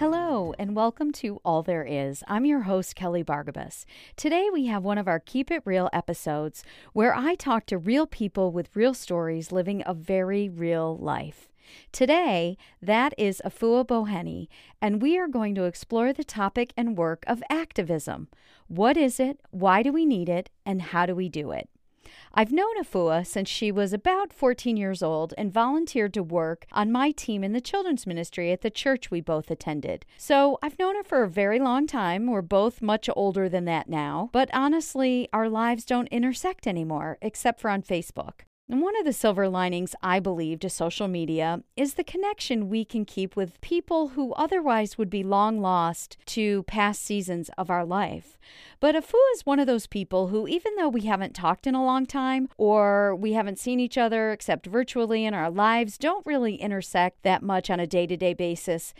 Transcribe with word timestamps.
Hello, 0.00 0.54
and 0.58 0.74
welcome 0.74 1.12
to 1.12 1.42
All 1.44 1.62
There 1.62 1.84
Is. 1.84 2.24
I'm 2.26 2.46
your 2.46 2.60
host, 2.60 2.96
Kelly 2.96 3.22
Bargabas. 3.22 3.84
Today, 4.16 4.48
we 4.50 4.64
have 4.64 4.82
one 4.82 4.96
of 4.96 5.06
our 5.06 5.20
Keep 5.20 5.50
It 5.50 5.60
Real 5.66 5.90
episodes 5.92 6.64
where 6.94 7.14
I 7.14 7.34
talk 7.34 7.66
to 7.66 7.76
real 7.76 8.06
people 8.06 8.50
with 8.50 8.74
real 8.74 8.94
stories 8.94 9.52
living 9.52 9.82
a 9.84 9.92
very 9.92 10.48
real 10.48 10.96
life. 10.96 11.50
Today, 11.92 12.56
that 12.80 13.12
is 13.18 13.42
Afua 13.44 13.86
Boheni, 13.86 14.48
and 14.80 15.02
we 15.02 15.18
are 15.18 15.28
going 15.28 15.54
to 15.56 15.64
explore 15.64 16.14
the 16.14 16.24
topic 16.24 16.72
and 16.78 16.96
work 16.96 17.22
of 17.26 17.42
activism. 17.50 18.28
What 18.68 18.96
is 18.96 19.20
it? 19.20 19.38
Why 19.50 19.82
do 19.82 19.92
we 19.92 20.06
need 20.06 20.30
it? 20.30 20.48
And 20.64 20.80
how 20.80 21.04
do 21.04 21.14
we 21.14 21.28
do 21.28 21.50
it? 21.50 21.68
I've 22.34 22.52
known 22.52 22.80
Afua 22.82 23.26
since 23.26 23.48
she 23.48 23.72
was 23.72 23.92
about 23.92 24.32
14 24.32 24.76
years 24.76 25.02
old 25.02 25.34
and 25.36 25.52
volunteered 25.52 26.14
to 26.14 26.22
work 26.22 26.66
on 26.72 26.92
my 26.92 27.10
team 27.10 27.42
in 27.42 27.52
the 27.52 27.60
children's 27.60 28.06
ministry 28.06 28.52
at 28.52 28.62
the 28.62 28.70
church 28.70 29.10
we 29.10 29.20
both 29.20 29.50
attended. 29.50 30.04
So 30.16 30.58
I've 30.62 30.78
known 30.78 30.96
her 30.96 31.04
for 31.04 31.22
a 31.22 31.28
very 31.28 31.58
long 31.58 31.86
time. 31.86 32.26
We're 32.26 32.42
both 32.42 32.82
much 32.82 33.08
older 33.14 33.48
than 33.48 33.64
that 33.66 33.88
now, 33.88 34.30
but 34.32 34.50
honestly, 34.52 35.28
our 35.32 35.48
lives 35.48 35.84
don't 35.84 36.08
intersect 36.08 36.66
anymore, 36.66 37.18
except 37.22 37.60
for 37.60 37.70
on 37.70 37.82
Facebook. 37.82 38.42
And 38.70 38.82
one 38.82 38.96
of 38.96 39.04
the 39.04 39.12
silver 39.12 39.48
linings, 39.48 39.96
I 40.00 40.20
believe, 40.20 40.60
to 40.60 40.70
social 40.70 41.08
media 41.08 41.64
is 41.76 41.94
the 41.94 42.04
connection 42.04 42.68
we 42.68 42.84
can 42.84 43.04
keep 43.04 43.34
with 43.34 43.60
people 43.60 44.10
who 44.10 44.32
otherwise 44.34 44.96
would 44.96 45.10
be 45.10 45.24
long 45.24 45.60
lost 45.60 46.16
to 46.26 46.62
past 46.62 47.02
seasons 47.02 47.50
of 47.58 47.68
our 47.68 47.84
life. 47.84 48.38
But 48.78 48.94
Afu 48.94 49.16
is 49.34 49.44
one 49.44 49.58
of 49.58 49.66
those 49.66 49.88
people 49.88 50.28
who, 50.28 50.46
even 50.46 50.76
though 50.76 50.88
we 50.88 51.00
haven't 51.00 51.34
talked 51.34 51.66
in 51.66 51.74
a 51.74 51.84
long 51.84 52.06
time 52.06 52.48
or 52.58 53.16
we 53.16 53.32
haven't 53.32 53.58
seen 53.58 53.80
each 53.80 53.98
other 53.98 54.30
except 54.30 54.66
virtually 54.66 55.24
in 55.24 55.34
our 55.34 55.50
lives, 55.50 55.98
don't 55.98 56.24
really 56.24 56.54
intersect 56.54 57.24
that 57.24 57.42
much 57.42 57.70
on 57.70 57.80
a 57.80 57.88
day 57.88 58.06
to 58.06 58.16
day 58.16 58.34
basis. 58.34 58.94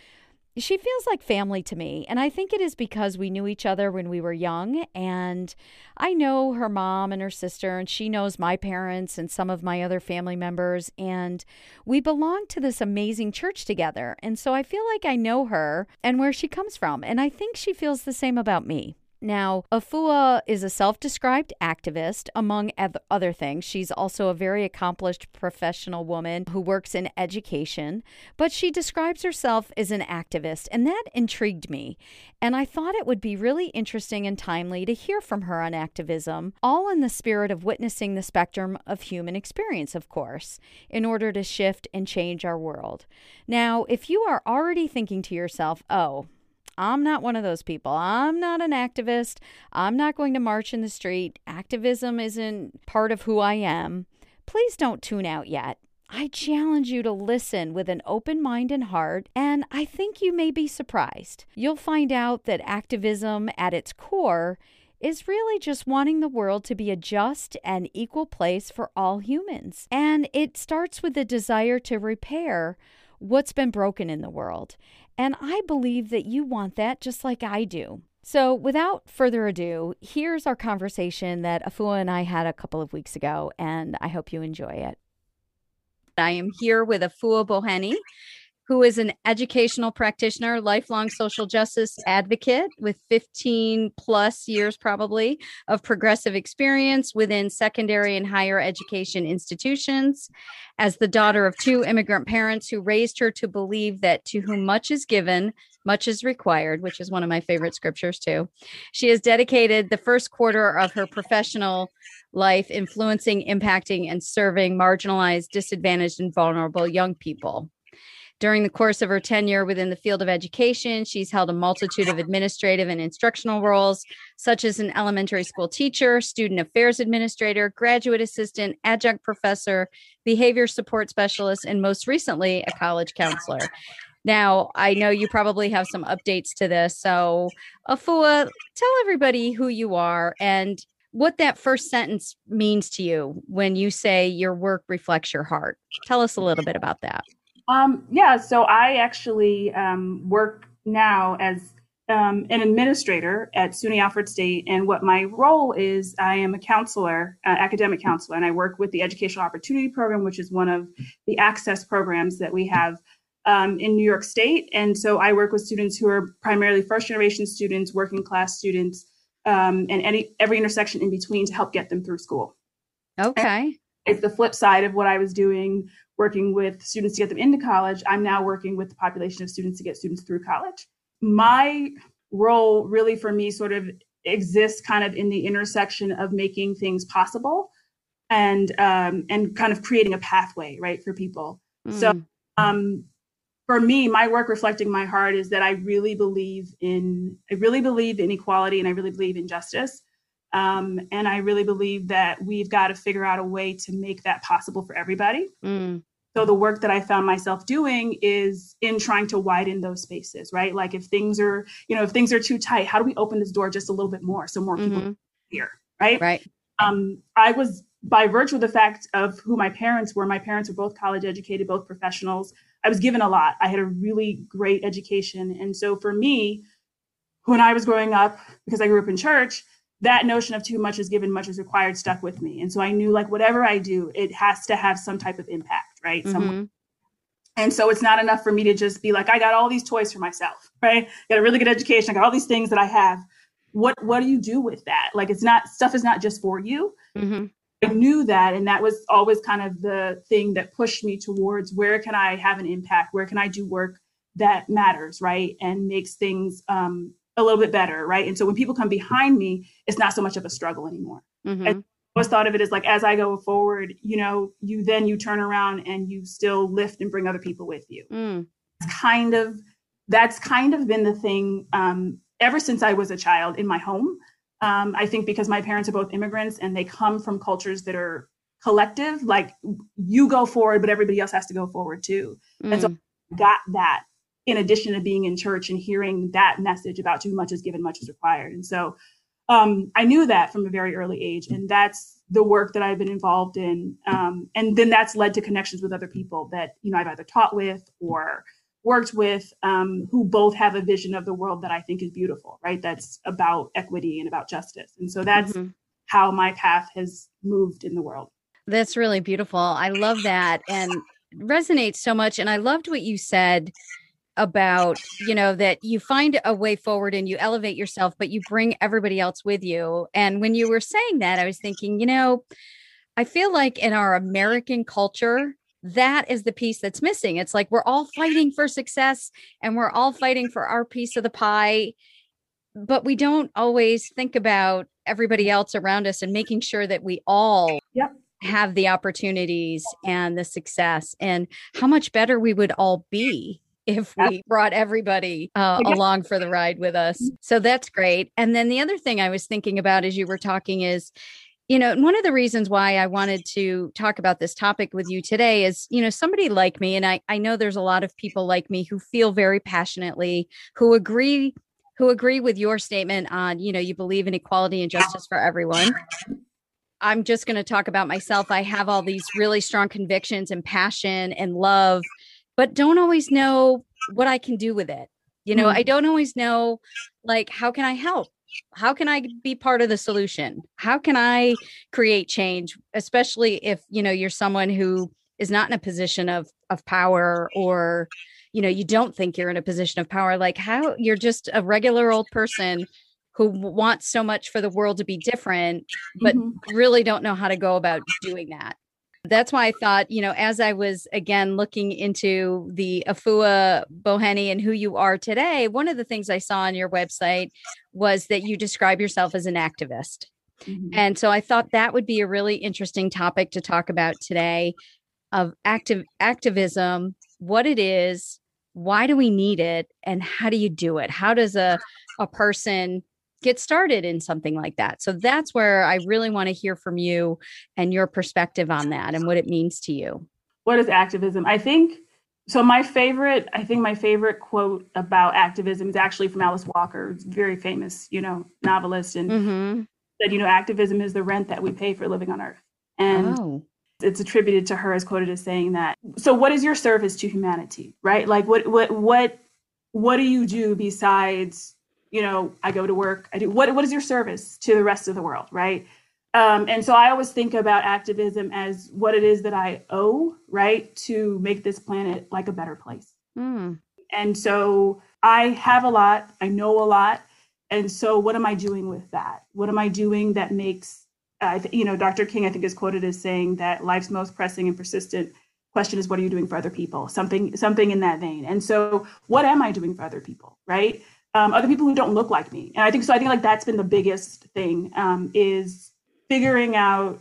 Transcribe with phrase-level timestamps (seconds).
[0.56, 3.64] She feels like family to me, and I think it is because we knew each
[3.64, 4.84] other when we were young.
[4.94, 5.54] And
[5.96, 9.62] I know her mom and her sister, and she knows my parents and some of
[9.62, 10.90] my other family members.
[10.98, 11.44] And
[11.86, 14.16] we belong to this amazing church together.
[14.24, 17.04] And so I feel like I know her and where she comes from.
[17.04, 18.96] And I think she feels the same about me.
[19.22, 22.70] Now, Afua is a self described activist, among
[23.10, 23.66] other things.
[23.66, 28.02] She's also a very accomplished professional woman who works in education,
[28.38, 31.98] but she describes herself as an activist, and that intrigued me.
[32.40, 35.74] And I thought it would be really interesting and timely to hear from her on
[35.74, 41.04] activism, all in the spirit of witnessing the spectrum of human experience, of course, in
[41.04, 43.04] order to shift and change our world.
[43.46, 46.26] Now, if you are already thinking to yourself, oh,
[46.80, 47.92] I'm not one of those people.
[47.92, 49.36] I'm not an activist.
[49.70, 51.38] I'm not going to march in the street.
[51.46, 54.06] Activism isn't part of who I am.
[54.46, 55.76] Please don't tune out yet.
[56.08, 60.32] I challenge you to listen with an open mind and heart, and I think you
[60.34, 61.44] may be surprised.
[61.54, 64.58] You'll find out that activism at its core
[65.00, 69.18] is really just wanting the world to be a just and equal place for all
[69.18, 69.86] humans.
[69.90, 72.78] And it starts with the desire to repair
[73.20, 74.76] what's been broken in the world.
[75.20, 78.00] And I believe that you want that just like I do.
[78.22, 82.94] So, without further ado, here's our conversation that Afua and I had a couple of
[82.94, 84.98] weeks ago, and I hope you enjoy it.
[86.16, 87.96] I am here with Afua Boheni
[88.70, 95.82] who is an educational practitioner, lifelong social justice advocate with 15 plus years probably of
[95.82, 100.30] progressive experience within secondary and higher education institutions.
[100.78, 104.64] As the daughter of two immigrant parents who raised her to believe that to whom
[104.64, 105.52] much is given,
[105.84, 108.48] much is required, which is one of my favorite scriptures too.
[108.92, 111.90] She has dedicated the first quarter of her professional
[112.32, 117.68] life influencing, impacting, and serving marginalized, disadvantaged, and vulnerable young people.
[118.40, 122.08] During the course of her tenure within the field of education, she's held a multitude
[122.08, 124.02] of administrative and instructional roles,
[124.38, 129.88] such as an elementary school teacher, student affairs administrator, graduate assistant, adjunct professor,
[130.24, 133.60] behavior support specialist, and most recently, a college counselor.
[134.24, 136.98] Now, I know you probably have some updates to this.
[136.98, 137.50] So,
[137.88, 140.78] Afua, tell everybody who you are and
[141.12, 145.78] what that first sentence means to you when you say your work reflects your heart.
[146.06, 147.24] Tell us a little bit about that.
[147.70, 151.72] Um, yeah, so I actually um, work now as
[152.08, 154.64] um, an administrator at SUNY Alfred State.
[154.66, 158.80] And what my role is, I am a counselor, uh, academic counselor, and I work
[158.80, 160.88] with the Educational Opportunity Program, which is one of
[161.28, 162.96] the access programs that we have
[163.46, 164.68] um, in New York State.
[164.72, 169.06] And so I work with students who are primarily first generation students, working class students,
[169.46, 172.56] um, and any every intersection in between to help get them through school.
[173.20, 173.64] Okay.
[173.64, 173.76] And
[174.06, 175.88] it's the flip side of what I was doing
[176.18, 178.02] working with students to get them into college.
[178.06, 180.86] I'm now working with the population of students to get students through college.
[181.22, 181.90] My
[182.30, 183.90] role really for me sort of
[184.24, 187.70] exists kind of in the intersection of making things possible
[188.28, 191.60] and um, and kind of creating a pathway right for people.
[191.88, 191.92] Mm.
[191.92, 192.22] So
[192.56, 193.04] um,
[193.66, 197.80] for me, my work reflecting my heart is that I really believe in I really
[197.80, 200.02] believe in equality and I really believe in justice.
[200.52, 204.22] Um, and I really believe that we've got to figure out a way to make
[204.24, 205.48] that possible for everybody.
[205.64, 206.02] Mm.
[206.36, 210.50] So the work that I found myself doing is in trying to widen those spaces,
[210.52, 210.74] right?
[210.74, 213.40] Like if things are, you know, if things are too tight, how do we open
[213.40, 215.12] this door just a little bit more so more people mm-hmm.
[215.48, 215.70] here,
[216.00, 216.20] right?
[216.20, 216.48] Right.
[216.78, 220.68] Um, I was by virtue of the fact of who my parents were, my parents
[220.68, 222.54] were both college educated, both professionals.
[222.84, 223.56] I was given a lot.
[223.60, 225.56] I had a really great education.
[225.60, 226.64] And so for me,
[227.44, 229.64] when I was growing up, because I grew up in church,
[230.02, 232.60] that notion of too much is given, much is required stuck with me.
[232.60, 235.48] And so I knew like whatever I do, it has to have some type of
[235.48, 236.24] impact, right?
[236.24, 236.64] Mm-hmm.
[237.56, 239.84] And so it's not enough for me to just be like, I got all these
[239.84, 241.08] toys for myself, right?
[241.28, 242.10] Got a really good education.
[242.10, 243.18] I got all these things that I have.
[243.72, 245.10] What what do you do with that?
[245.14, 246.94] Like it's not stuff is not just for you.
[247.16, 247.46] Mm-hmm.
[247.82, 251.72] I knew that, and that was always kind of the thing that pushed me towards
[251.72, 253.14] where can I have an impact?
[253.14, 254.00] Where can I do work
[254.36, 255.56] that matters, right?
[255.60, 258.26] And makes things um, a little bit better, right?
[258.26, 261.22] And so when people come behind me, it's not so much of a struggle anymore.
[261.46, 261.66] Mm-hmm.
[261.66, 261.76] I
[262.16, 265.16] always thought of it as like as I go forward, you know, you then you
[265.16, 268.04] turn around and you still lift and bring other people with you.
[268.12, 268.46] Mm.
[268.80, 269.60] It's kind of
[270.08, 273.78] that's kind of been the thing um, ever since I was a child in my
[273.78, 274.18] home.
[274.60, 277.94] Um, I think because my parents are both immigrants and they come from cultures that
[277.94, 278.28] are
[278.62, 279.52] collective, like
[279.96, 282.38] you go forward, but everybody else has to go forward too.
[282.62, 282.72] Mm.
[282.72, 282.98] And so mm.
[283.38, 284.02] got that
[284.46, 287.82] in addition to being in church and hearing that message about too much is given,
[287.82, 288.52] much is required.
[288.52, 288.96] And so
[289.48, 291.48] um, I knew that from a very early age.
[291.48, 293.96] And that's the work that I've been involved in.
[294.06, 297.24] Um, and then that's led to connections with other people that, you know, I've either
[297.24, 298.44] taught with or
[298.84, 302.10] worked with um, who both have a vision of the world that I think is
[302.10, 302.80] beautiful, right?
[302.80, 304.92] That's about equity and about justice.
[304.98, 305.68] And so that's mm-hmm.
[306.06, 308.28] how my path has moved in the world.
[308.66, 309.58] That's really beautiful.
[309.58, 310.92] I love that and
[311.36, 312.38] resonates so much.
[312.38, 313.72] And I loved what you said
[314.40, 318.40] about you know that you find a way forward and you elevate yourself but you
[318.48, 320.06] bring everybody else with you.
[320.14, 322.44] And when you were saying that i was thinking you know
[323.16, 327.38] i feel like in our american culture that is the piece that's missing.
[327.38, 329.30] It's like we're all fighting for success
[329.62, 331.94] and we're all fighting for our piece of the pie
[332.74, 337.20] but we don't always think about everybody else around us and making sure that we
[337.26, 338.12] all yep.
[338.42, 343.60] have the opportunities and the success and how much better we would all be
[343.96, 347.20] if we brought everybody uh, along for the ride with us.
[347.20, 347.36] Mm.
[347.40, 348.32] So that's great.
[348.36, 351.12] And then the other thing I was thinking about as you were talking is,
[351.68, 355.08] you know, one of the reasons why I wanted to talk about this topic with
[355.08, 358.02] you today is, you know, somebody like me, and I, I know there's a lot
[358.02, 361.54] of people like me who feel very passionately, who agree,
[361.96, 365.38] who agree with your statement on, you know, you believe in equality and justice for
[365.38, 365.94] everyone.
[367.00, 368.50] I'm just going to talk about myself.
[368.50, 372.02] I have all these really strong convictions and passion and love
[372.60, 375.08] but don't always know what I can do with it.
[375.46, 375.74] You know, mm.
[375.74, 376.78] I don't always know
[377.24, 378.28] like how can I help?
[378.74, 380.60] How can I be part of the solution?
[380.76, 381.54] How can I
[381.90, 386.50] create change, especially if, you know, you're someone who is not in a position of
[386.68, 388.10] of power or
[388.52, 391.48] you know, you don't think you're in a position of power like how you're just
[391.54, 392.84] a regular old person
[393.36, 395.86] who wants so much for the world to be different
[396.20, 396.76] but mm-hmm.
[396.76, 398.76] really don't know how to go about doing that
[399.24, 404.50] that's why I thought, you know, as I was again looking into the Afua Bohene
[404.50, 407.50] and who you are today, one of the things I saw on your website
[407.92, 410.26] was that you describe yourself as an activist.
[410.62, 410.88] Mm-hmm.
[410.92, 414.74] And so I thought that would be a really interesting topic to talk about today
[415.32, 418.40] of active activism, what it is,
[418.72, 421.10] why do we need it, and how do you do it?
[421.10, 421.78] How does a
[422.18, 423.02] a person
[423.42, 425.02] get started in something like that.
[425.02, 427.38] So that's where I really want to hear from you
[427.76, 430.26] and your perspective on that and what it means to you.
[430.64, 431.46] What is activism?
[431.46, 431.98] I think
[432.48, 432.62] so.
[432.62, 437.56] My favorite, I think my favorite quote about activism is actually from Alice Walker, very
[437.56, 439.82] famous, you know, novelist, and mm-hmm.
[440.20, 442.60] said, you know, activism is the rent that we pay for living on Earth.
[442.98, 443.62] And oh.
[444.02, 445.96] it's attributed to her as quoted as saying that.
[446.18, 448.28] So, what is your service to humanity, right?
[448.28, 449.38] Like, what, what, what,
[449.92, 451.74] what do you do besides
[452.10, 453.28] you know, I go to work.
[453.32, 455.86] I do what what is your service to the rest of the world, right?
[456.32, 460.36] Um, and so I always think about activism as what it is that I owe,
[460.48, 463.12] right, to make this planet like a better place.
[463.36, 463.80] Mm.
[464.12, 467.22] And so I have a lot, I know a lot.
[467.70, 469.44] And so what am I doing with that?
[469.52, 471.06] What am I doing that makes,
[471.40, 472.26] uh, you know, Dr.
[472.26, 475.32] King, I think, is quoted as saying that life's most pressing and persistent
[475.72, 477.06] question is, what are you doing for other people?
[477.06, 478.44] Something, something in that vein.
[478.44, 481.00] And so what am I doing for other people, right?
[481.34, 482.72] Um, other people who don't look like me.
[482.74, 483.14] And I think so.
[483.14, 485.92] I think like that's been the biggest thing um, is
[486.28, 487.20] figuring out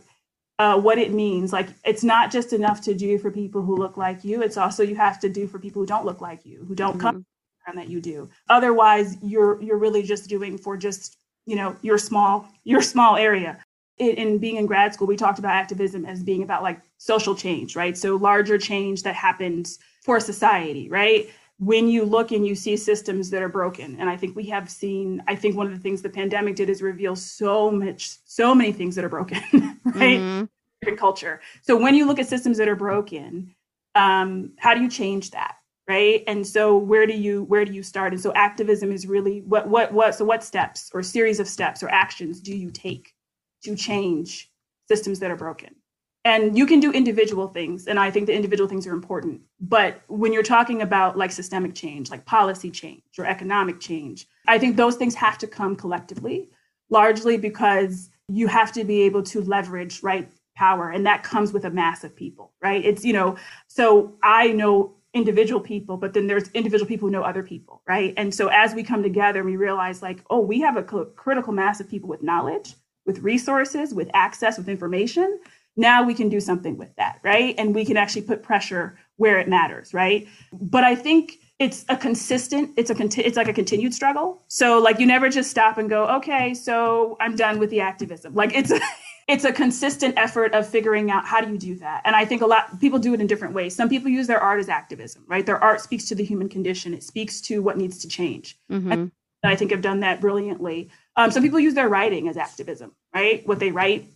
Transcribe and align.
uh, 0.58 0.78
what 0.78 0.98
it 0.98 1.12
means. 1.12 1.52
Like 1.52 1.68
it's 1.84 2.04
not 2.04 2.30
just 2.30 2.52
enough 2.52 2.80
to 2.82 2.94
do 2.94 3.18
for 3.18 3.30
people 3.30 3.62
who 3.62 3.76
look 3.76 3.96
like 3.96 4.24
you. 4.24 4.42
It's 4.42 4.56
also 4.56 4.82
you 4.82 4.96
have 4.96 5.20
to 5.20 5.28
do 5.28 5.46
for 5.46 5.58
people 5.58 5.80
who 5.80 5.86
don't 5.86 6.04
look 6.04 6.20
like 6.20 6.44
you, 6.44 6.64
who 6.66 6.74
don't 6.74 6.92
mm-hmm. 6.92 7.00
come 7.00 7.26
from 7.64 7.76
that 7.76 7.88
you 7.88 8.00
do. 8.00 8.28
Otherwise, 8.48 9.16
you're 9.22 9.60
you're 9.62 9.78
really 9.78 10.02
just 10.02 10.28
doing 10.28 10.58
for 10.58 10.76
just 10.76 11.16
you 11.46 11.56
know 11.56 11.76
your 11.82 11.98
small 11.98 12.48
your 12.64 12.82
small 12.82 13.16
area. 13.16 13.58
In, 13.98 14.16
in 14.16 14.38
being 14.38 14.56
in 14.56 14.66
grad 14.66 14.94
school, 14.94 15.06
we 15.06 15.16
talked 15.16 15.38
about 15.38 15.52
activism 15.52 16.06
as 16.06 16.22
being 16.22 16.42
about 16.42 16.62
like 16.62 16.80
social 16.96 17.34
change, 17.34 17.76
right? 17.76 17.96
So 17.96 18.16
larger 18.16 18.56
change 18.56 19.02
that 19.02 19.14
happens 19.14 19.78
for 20.02 20.18
society, 20.20 20.88
right? 20.88 21.28
When 21.60 21.88
you 21.88 22.06
look 22.06 22.32
and 22.32 22.46
you 22.46 22.54
see 22.54 22.74
systems 22.74 23.28
that 23.28 23.42
are 23.42 23.48
broken. 23.48 23.96
And 24.00 24.08
i 24.08 24.16
think 24.16 24.34
we 24.34 24.44
have 24.44 24.68
seen 24.68 25.22
i 25.28 25.36
think 25.36 25.56
one 25.56 25.66
of 25.66 25.72
the 25.72 25.78
things 25.78 26.02
the 26.02 26.08
pandemic 26.08 26.56
did 26.56 26.70
is 26.70 26.82
reveal 26.82 27.14
so 27.14 27.70
much 27.70 28.16
so 28.24 28.54
many 28.54 28.72
things 28.72 28.94
that 28.96 29.04
are 29.04 29.10
broken 29.10 29.42
right? 29.84 30.20
Mm-hmm. 30.20 30.94
culture. 30.96 31.40
So 31.62 31.76
when 31.76 31.94
you 31.94 32.06
look 32.06 32.18
at 32.18 32.26
systems 32.26 32.58
that 32.58 32.68
are 32.68 32.76
broken 32.76 33.54
um, 33.94 34.52
how 34.58 34.74
do 34.74 34.80
you 34.80 34.90
change 34.90 35.30
that 35.32 35.56
right? 35.88 36.22
And 36.28 36.46
so 36.46 36.78
where 36.78 37.04
do 37.04 37.12
you 37.12 37.42
where 37.44 37.64
do 37.64 37.72
you 37.72 37.82
start? 37.82 38.12
And 38.12 38.22
so 38.22 38.32
activism 38.34 38.92
is 38.92 39.06
really 39.06 39.40
what 39.40 39.68
what 39.68 39.92
what 39.92 40.14
so 40.14 40.24
what 40.24 40.44
steps 40.44 40.90
or 40.94 41.02
series 41.02 41.40
of 41.40 41.48
steps 41.48 41.82
or 41.82 41.88
actions 41.90 42.40
do 42.40 42.56
you 42.56 42.70
take 42.70 43.12
to 43.64 43.74
change 43.74 44.50
systems 44.88 45.18
that 45.18 45.30
are 45.30 45.36
broken 45.36 45.74
and 46.24 46.56
you 46.56 46.66
can 46.66 46.80
do 46.80 46.92
individual 46.92 47.48
things 47.48 47.86
and 47.86 47.98
i 47.98 48.10
think 48.10 48.26
the 48.26 48.34
individual 48.34 48.68
things 48.68 48.86
are 48.86 48.92
important. 48.92 49.40
But 49.60 50.02
when 50.08 50.32
you're 50.32 50.42
talking 50.42 50.82
about 50.82 51.16
like 51.16 51.32
systemic 51.32 51.74
change 51.74 52.10
like 52.10 52.24
policy 52.26 52.70
change 52.70 53.02
or 53.18 53.26
economic 53.26 53.80
change 53.80 54.26
i 54.48 54.58
think 54.58 54.76
those 54.76 54.96
things 54.96 55.14
have 55.14 55.38
to 55.38 55.46
come 55.46 55.76
collectively 55.76 56.50
largely 56.90 57.36
because 57.36 58.10
you 58.28 58.46
have 58.46 58.72
to 58.72 58.84
be 58.84 59.02
able 59.02 59.22
to 59.22 59.40
leverage 59.42 60.02
right 60.02 60.30
power 60.56 60.90
and 60.90 61.06
that 61.06 61.22
comes 61.22 61.52
with 61.52 61.64
a 61.64 61.70
mass 61.70 62.04
of 62.04 62.14
people 62.14 62.52
right? 62.62 62.84
It's 62.84 63.04
you 63.04 63.12
know 63.12 63.36
so 63.68 64.14
i 64.22 64.48
know 64.48 64.94
individual 65.12 65.60
people 65.60 65.96
but 65.96 66.12
then 66.12 66.26
there's 66.26 66.48
individual 66.50 66.86
people 66.86 67.08
who 67.08 67.12
know 67.12 67.22
other 67.22 67.42
people 67.42 67.82
right? 67.86 68.14
And 68.16 68.34
so 68.34 68.48
as 68.48 68.74
we 68.74 68.82
come 68.82 69.02
together 69.02 69.42
we 69.42 69.56
realize 69.56 70.02
like 70.02 70.22
oh 70.30 70.40
we 70.40 70.60
have 70.60 70.76
a 70.76 70.82
critical 70.82 71.52
mass 71.52 71.80
of 71.80 71.88
people 71.88 72.08
with 72.08 72.22
knowledge 72.22 72.74
with 73.06 73.20
resources 73.20 73.94
with 73.94 74.10
access 74.14 74.58
with 74.58 74.68
information 74.68 75.40
now 75.76 76.02
we 76.02 76.14
can 76.14 76.28
do 76.28 76.40
something 76.40 76.76
with 76.76 76.94
that 76.96 77.20
right? 77.22 77.54
And 77.58 77.74
we 77.74 77.84
can 77.84 77.96
actually 77.96 78.22
put 78.22 78.42
pressure 78.42 78.98
where 79.16 79.38
it 79.38 79.48
matters 79.48 79.94
right? 79.94 80.26
But 80.52 80.84
i 80.84 80.94
think 80.94 81.38
it's 81.58 81.84
a 81.90 81.96
consistent 81.96 82.70
it's 82.76 82.90
a 82.90 82.94
conti- 82.94 83.22
it's 83.22 83.36
like 83.36 83.48
a 83.48 83.52
continued 83.52 83.94
struggle. 83.94 84.42
So 84.48 84.78
like 84.78 84.98
you 84.98 85.06
never 85.06 85.28
just 85.28 85.50
stop 85.50 85.78
and 85.78 85.88
go 85.88 86.06
okay 86.18 86.54
so 86.54 87.16
i'm 87.20 87.36
done 87.36 87.58
with 87.58 87.70
the 87.70 87.80
activism. 87.80 88.34
Like 88.34 88.54
it's 88.54 88.70
a, 88.70 88.80
it's 89.28 89.44
a 89.44 89.52
consistent 89.52 90.14
effort 90.16 90.54
of 90.54 90.66
figuring 90.66 91.10
out 91.10 91.24
how 91.24 91.40
do 91.40 91.52
you 91.52 91.58
do 91.58 91.74
that. 91.76 92.02
And 92.04 92.16
i 92.16 92.24
think 92.24 92.42
a 92.42 92.46
lot 92.46 92.80
people 92.80 92.98
do 92.98 93.14
it 93.14 93.20
in 93.20 93.26
different 93.26 93.54
ways. 93.54 93.74
Some 93.74 93.88
people 93.88 94.10
use 94.10 94.26
their 94.26 94.40
art 94.40 94.60
as 94.60 94.68
activism 94.68 95.24
right? 95.26 95.44
Their 95.44 95.62
art 95.62 95.80
speaks 95.80 96.06
to 96.08 96.14
the 96.14 96.24
human 96.24 96.48
condition. 96.48 96.94
It 96.94 97.02
speaks 97.02 97.40
to 97.42 97.62
what 97.62 97.76
needs 97.76 97.98
to 97.98 98.08
change. 98.08 98.58
Mm-hmm. 98.70 99.06
i 99.44 99.56
think 99.56 99.70
have 99.70 99.82
done 99.82 100.00
that 100.00 100.20
brilliantly. 100.20 100.90
Um, 101.16 101.30
some 101.30 101.42
people 101.42 101.60
use 101.60 101.74
their 101.74 101.88
writing 101.88 102.28
as 102.28 102.36
activism 102.36 102.92
right? 103.14 103.46
What 103.46 103.58
they 103.58 103.70
write 103.70 104.08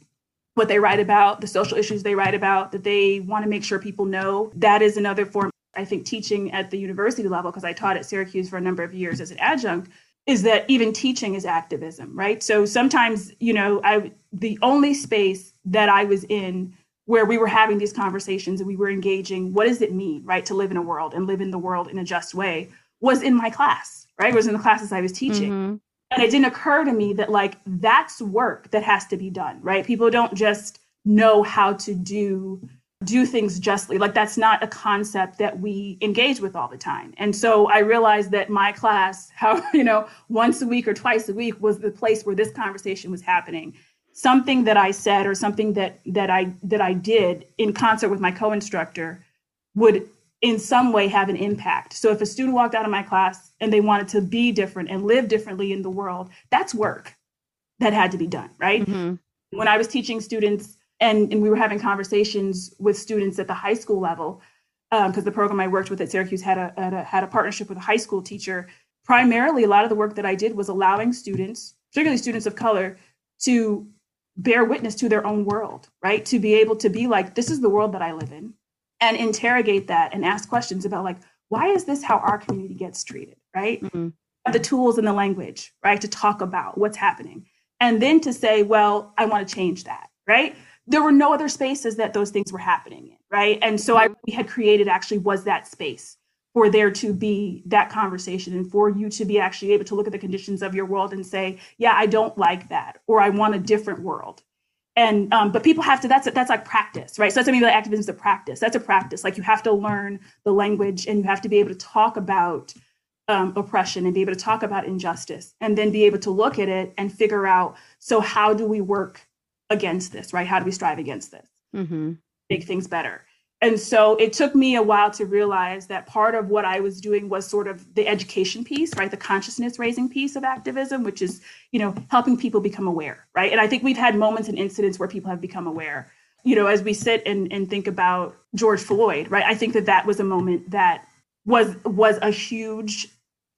what 0.54 0.68
they 0.68 0.78
write 0.78 1.00
about, 1.00 1.40
the 1.40 1.46
social 1.46 1.76
issues 1.76 2.02
they 2.02 2.14
write 2.14 2.34
about, 2.34 2.73
that 2.73 2.84
they 2.84 3.20
want 3.20 3.44
to 3.44 3.50
make 3.50 3.64
sure 3.64 3.78
people 3.78 4.04
know. 4.04 4.52
That 4.54 4.82
is 4.82 4.96
another 4.96 5.26
form, 5.26 5.50
I 5.75 5.84
think, 5.84 6.06
teaching 6.06 6.52
at 6.52 6.70
the 6.70 6.78
university 6.78 7.28
level, 7.28 7.50
because 7.50 7.64
I 7.64 7.73
taught 7.73 7.96
at 7.96 8.06
Syracuse 8.06 8.49
for 8.49 8.56
a 8.56 8.61
number 8.61 8.82
of 8.82 8.94
years 8.94 9.20
as 9.20 9.30
an 9.30 9.38
adjunct, 9.38 9.90
is 10.26 10.42
that 10.42 10.64
even 10.68 10.92
teaching 10.92 11.34
is 11.34 11.44
activism, 11.44 12.16
right? 12.16 12.42
So 12.42 12.64
sometimes, 12.64 13.32
you 13.40 13.52
know, 13.52 13.80
I 13.84 14.12
the 14.32 14.58
only 14.62 14.94
space 14.94 15.52
that 15.66 15.88
I 15.88 16.04
was 16.04 16.25
in 16.25 16.75
where 17.06 17.26
we 17.26 17.37
were 17.37 17.46
having 17.46 17.76
these 17.76 17.92
conversations 17.92 18.61
and 18.61 18.66
we 18.66 18.76
were 18.76 18.88
engaging, 18.88 19.52
what 19.52 19.66
does 19.66 19.82
it 19.82 19.92
mean, 19.92 20.25
right, 20.25 20.46
to 20.46 20.54
live 20.54 20.70
in 20.70 20.78
a 20.78 20.82
world 20.82 21.12
and 21.12 21.26
live 21.26 21.42
in 21.42 21.50
the 21.50 21.58
world 21.58 21.88
in 21.88 21.99
a 21.99 22.04
just 22.04 22.34
way, 22.34 22.70
was 23.00 23.20
in 23.23 23.34
my 23.34 23.50
class, 23.50 24.06
right? 24.18 24.32
It 24.32 24.37
was 24.37 24.46
in 24.46 24.54
the 24.54 24.58
classes 24.58 24.92
I 24.92 25.02
was 25.02 25.12
teaching. 25.12 25.50
Mm-hmm 25.50 25.75
and 26.14 26.23
it 26.23 26.30
didn't 26.30 26.47
occur 26.47 26.85
to 26.85 26.92
me 26.92 27.12
that 27.14 27.30
like 27.30 27.56
that's 27.66 28.21
work 28.23 28.71
that 28.71 28.83
has 28.83 29.06
to 29.06 29.16
be 29.16 29.30
done 29.30 29.61
right? 29.62 29.85
People 29.85 30.11
don't 30.11 30.35
just 30.35 30.80
know 31.04 31.42
how 31.42 31.75
to 31.75 31.94
do 31.94 32.68
do 33.04 33.26
things 33.26 33.59
justly. 33.59 33.99
Like 33.99 34.14
that's 34.14 34.38
not 34.38 34.62
a 34.62 34.66
concept 34.66 35.38
that 35.38 35.61
we 35.61 35.99
engage 36.00 36.40
with 36.40 36.56
all 36.56 36.68
the 36.68 36.78
time. 36.78 37.12
And 37.18 37.37
so 37.37 37.68
i 37.68 37.78
realized 37.78 38.30
that 38.30 38.49
my 38.50 38.73
class 38.73 39.30
how 39.35 39.62
you 39.73 39.85
know 39.85 40.09
once 40.28 40.62
a 40.62 40.66
week 40.66 40.88
or 40.88 40.94
twice 40.94 41.28
a 41.28 41.35
week 41.35 41.61
was 41.61 41.78
the 41.78 41.90
place 41.90 42.25
where 42.25 42.35
this 42.35 42.52
conversation 42.52 43.11
was 43.11 43.23
happening. 43.23 43.75
Something 44.12 44.64
that 44.64 44.76
i 44.76 44.90
said 44.90 45.26
or 45.26 45.35
something 45.35 45.73
that 45.75 46.00
that 46.06 46.30
i 46.30 46.52
that 46.62 46.80
i 46.80 46.92
did 46.92 47.47
in 47.59 47.73
concert 47.73 48.09
with 48.09 48.21
my 48.21 48.30
co-instructor 48.30 49.25
would 49.75 50.09
in 50.45 50.59
some 50.59 50.93
way 50.93 51.09
have 51.09 51.31
an 51.31 51.37
impact. 51.37 51.95
So 51.95 52.11
if 52.11 52.21
a 52.21 52.27
student 52.27 52.55
walked 52.55 52.75
out 52.75 52.85
of 52.85 52.91
my 52.91 53.03
class 53.03 53.53
and 53.61 53.73
they 53.73 53.81
wanted 53.81 54.09
to 54.09 54.21
be 54.21 54.53
different 54.53 54.91
and 54.91 55.07
live 55.07 55.27
differently 55.27 55.73
in 55.73 55.81
the 55.81 55.89
world, 55.89 56.29
that's 56.51 56.75
work 56.75 57.15
that 57.79 57.95
had 57.95 58.11
to 58.11 58.19
be 58.19 58.27
done, 58.27 58.51
right? 58.59 58.83
Mm-hmm. 58.83 59.15
When 59.57 59.69
I 59.69 59.79
was 59.79 59.89
teaching 59.89 60.21
students 60.21 60.77
and, 61.01 61.33
and 61.33 61.41
we 61.43 61.49
were 61.49 61.57
having 61.57 61.81
conversations 61.81 62.75
with 62.79 62.99
students 62.99 63.39
at 63.39 63.47
the 63.47 63.55
high 63.55 63.73
school 63.73 63.99
level, 63.99 64.43
because 64.91 65.17
um, 65.19 65.25
the 65.25 65.33
program 65.33 65.61
I 65.61 65.67
worked 65.67 65.89
with 65.89 66.03
at 66.03 66.11
Syracuse 66.11 66.43
had 66.43 66.59
a, 66.59 66.75
had 66.77 66.93
a 66.93 67.03
had 67.03 67.25
a 67.25 67.27
partnership 67.27 67.71
with 67.71 67.79
a 67.79 67.81
high 67.81 67.97
school 67.97 68.21
teacher. 68.21 68.69
Primarily, 69.03 69.65
a 69.65 69.69
lot 69.69 69.85
of 69.85 69.89
the 69.89 69.97
work 69.97 70.15
that 70.17 70.27
I 70.27 70.35
did 70.35 70.55
was 70.55 70.69
allowing 70.69 71.15
students, 71.15 71.75
particularly 71.91 72.19
students 72.19 72.47
of 72.47 72.55
color, 72.55 72.99
to 73.41 73.89
bear 74.37 74.65
witness 74.65 74.95
to 74.97 75.09
their 75.09 75.27
own 75.27 75.47
world, 75.47 75.89
right? 76.03 76.23
To 76.27 76.39
be 76.39 76.55
able 76.55 76.77
to 76.77 76.91
be 76.91 77.07
like, 77.07 77.35
this 77.35 77.51
is 77.51 77.61
the 77.61 77.71
world 77.71 77.93
that 77.93 78.03
I 78.03 78.13
live 78.13 78.31
in 78.31 78.53
and 79.04 79.16
interrogate 79.16 79.87
that 79.88 80.14
and 80.14 80.25
ask 80.25 80.49
questions 80.49 80.84
about 80.84 81.04
like 81.04 81.18
why 81.50 81.68
is 81.68 81.84
this 81.84 82.02
how 82.02 82.18
our 82.18 82.38
community 82.38 82.75
gets 82.75 83.04
treated 83.04 83.37
right? 83.54 83.82
Mm-hmm. 83.82 84.08
the 84.52 84.58
tools 84.58 84.99
and 84.99 85.06
the 85.06 85.12
language 85.12 85.73
right 85.84 86.00
to 86.00 86.08
talk 86.08 86.40
about 86.40 86.78
what's 86.78 86.96
happening? 86.96 87.46
And 87.80 88.00
then 88.00 88.20
to 88.20 88.32
say 88.32 88.62
well 88.62 89.12
i 89.18 89.26
want 89.26 89.46
to 89.46 89.54
change 89.54 89.84
that 89.84 90.08
right? 90.26 90.56
There 90.87 91.02
were 91.02 91.12
no 91.12 91.32
other 91.32 91.49
spaces 91.49 91.96
that 91.96 92.12
those 92.12 92.30
things 92.30 92.52
were 92.52 92.58
happening 92.58 93.08
in 93.08 93.18
right? 93.30 93.58
And 93.62 93.80
so 93.80 93.96
i 93.96 94.08
we 94.26 94.32
had 94.32 94.49
created 94.49 94.88
actually 94.88 95.18
was 95.18 95.44
that 95.44 95.68
space 95.68 96.16
for 96.54 96.70
there 96.70 96.90
to 96.92 97.12
be 97.12 97.62
that 97.66 97.90
conversation 97.90 98.54
and 98.54 98.70
for 98.70 98.88
you 98.88 99.11
to 99.11 99.25
be 99.25 99.38
actually 99.38 99.73
able 99.73 99.84
to 99.84 99.94
look 99.94 100.06
at 100.06 100.12
the 100.12 100.18
conditions 100.18 100.62
of 100.62 100.75
your 100.75 100.87
world 100.87 101.12
and 101.12 101.26
say 101.26 101.58
yeah 101.78 101.92
i 101.94 102.06
don't 102.06 102.38
like 102.38 102.68
that 102.68 103.00
or 103.06 103.20
i 103.20 103.28
want 103.28 103.54
a 103.54 103.58
different 103.58 104.00
world 104.00 104.42
and 104.97 105.33
um, 105.33 105.51
but 105.51 105.63
people 105.63 105.83
have 105.83 106.01
to 106.01 106.09
that's 106.09 106.31
that's 106.31 106.51
like 106.51 106.65
practice 106.65 107.19
right? 107.19 107.33
So 107.33 107.37
that's 107.37 107.47
what 107.47 107.53
I 107.53 107.57
mean 107.57 107.63
like 107.63 107.75
activism 107.75 108.01
is 108.01 108.09
a 108.09 108.15
practice. 108.15 108.61
That's 108.61 108.77
a 108.77 108.81
practice. 108.81 109.25
Like 109.25 109.37
you 109.37 109.43
have 109.43 109.63
to 109.65 109.73
learn 109.73 110.21
the 110.45 110.53
language 110.53 111.07
and 111.07 111.19
you 111.19 111.25
have 111.25 111.41
to 111.43 111.49
be 111.49 111.59
able 111.59 111.71
to 111.71 111.77
talk 111.77 112.17
about 112.17 112.73
um, 113.29 113.53
oppression 113.57 114.05
and 114.05 114.15
be 114.15 114.21
able 114.21 114.35
to 114.35 114.39
talk 114.39 114.63
about 114.63 114.85
injustice 114.85 115.55
and 115.61 115.77
then 115.79 115.91
be 115.91 116.05
able 116.05 116.19
to 116.19 116.31
look 116.31 116.59
at 116.59 116.69
it 116.69 116.93
and 116.99 117.13
figure 117.13 117.47
out 117.47 117.77
so 117.99 118.21
how 118.21 118.53
do 118.53 118.67
we 118.67 118.81
work 118.81 119.27
against 119.71 120.13
this 120.13 120.33
right? 120.33 120.47
How 120.47 120.59
do 120.59 120.65
we 120.65 120.73
strive 120.73 120.99
against 120.99 121.31
this? 121.31 121.47
Mm-hmm. 121.75 122.13
make 122.51 122.63
things 122.65 122.87
better 122.87 123.23
and 123.64 123.80
so 123.80 124.14
it 124.16 124.35
took 124.35 124.54
me 124.54 124.75
a 124.75 124.83
while 124.83 125.11
to 125.12 125.25
realize 125.25 125.87
that 125.87 126.06
part 126.06 126.35
of 126.35 126.50
what 126.50 126.66
I 126.66 126.80
was 126.80 127.00
doing 127.00 127.30
was 127.30 127.47
sort 127.47 127.66
of 127.66 127.94
the 127.94 128.06
education 128.06 128.62
piece, 128.62 128.94
right? 128.94 129.11
The 129.11 129.16
consciousness 129.16 129.78
raising 129.78 130.06
piece 130.06 130.37
of 130.37 130.44
activism, 130.44 131.02
which 131.02 131.23
is, 131.23 131.40
you 131.73 131.78
know, 131.78 131.94
helping 132.11 132.37
people 132.37 132.61
become 132.61 132.87
aware, 132.87 133.26
right? 133.35 133.50
And 133.50 133.62
I 133.62 133.66
think 133.66 133.83
we've 133.83 133.97
had 133.97 134.16
moments 134.16 134.50
and 134.50 134.59
incidents 134.59 134.99
where 134.99 135.09
people 135.09 135.30
have 135.30 135.40
become 135.40 135.66
aware. 135.66 136.12
You 136.42 136.56
know, 136.56 136.66
as 136.66 136.83
we 136.83 136.92
sit 136.92 137.23
and, 137.25 137.50
and 137.50 137.71
think 137.71 137.87
about 137.87 138.37
George 138.54 138.83
Floyd, 138.83 139.30
right? 139.30 139.44
I 139.47 139.54
think 139.54 139.73
that 139.73 139.87
that 139.87 140.04
was 140.04 140.21
a 140.21 140.25
moment 140.25 140.71
that 140.71 141.06
was 141.47 141.75
was 141.87 142.18
a 142.21 142.30
huge 142.30 143.09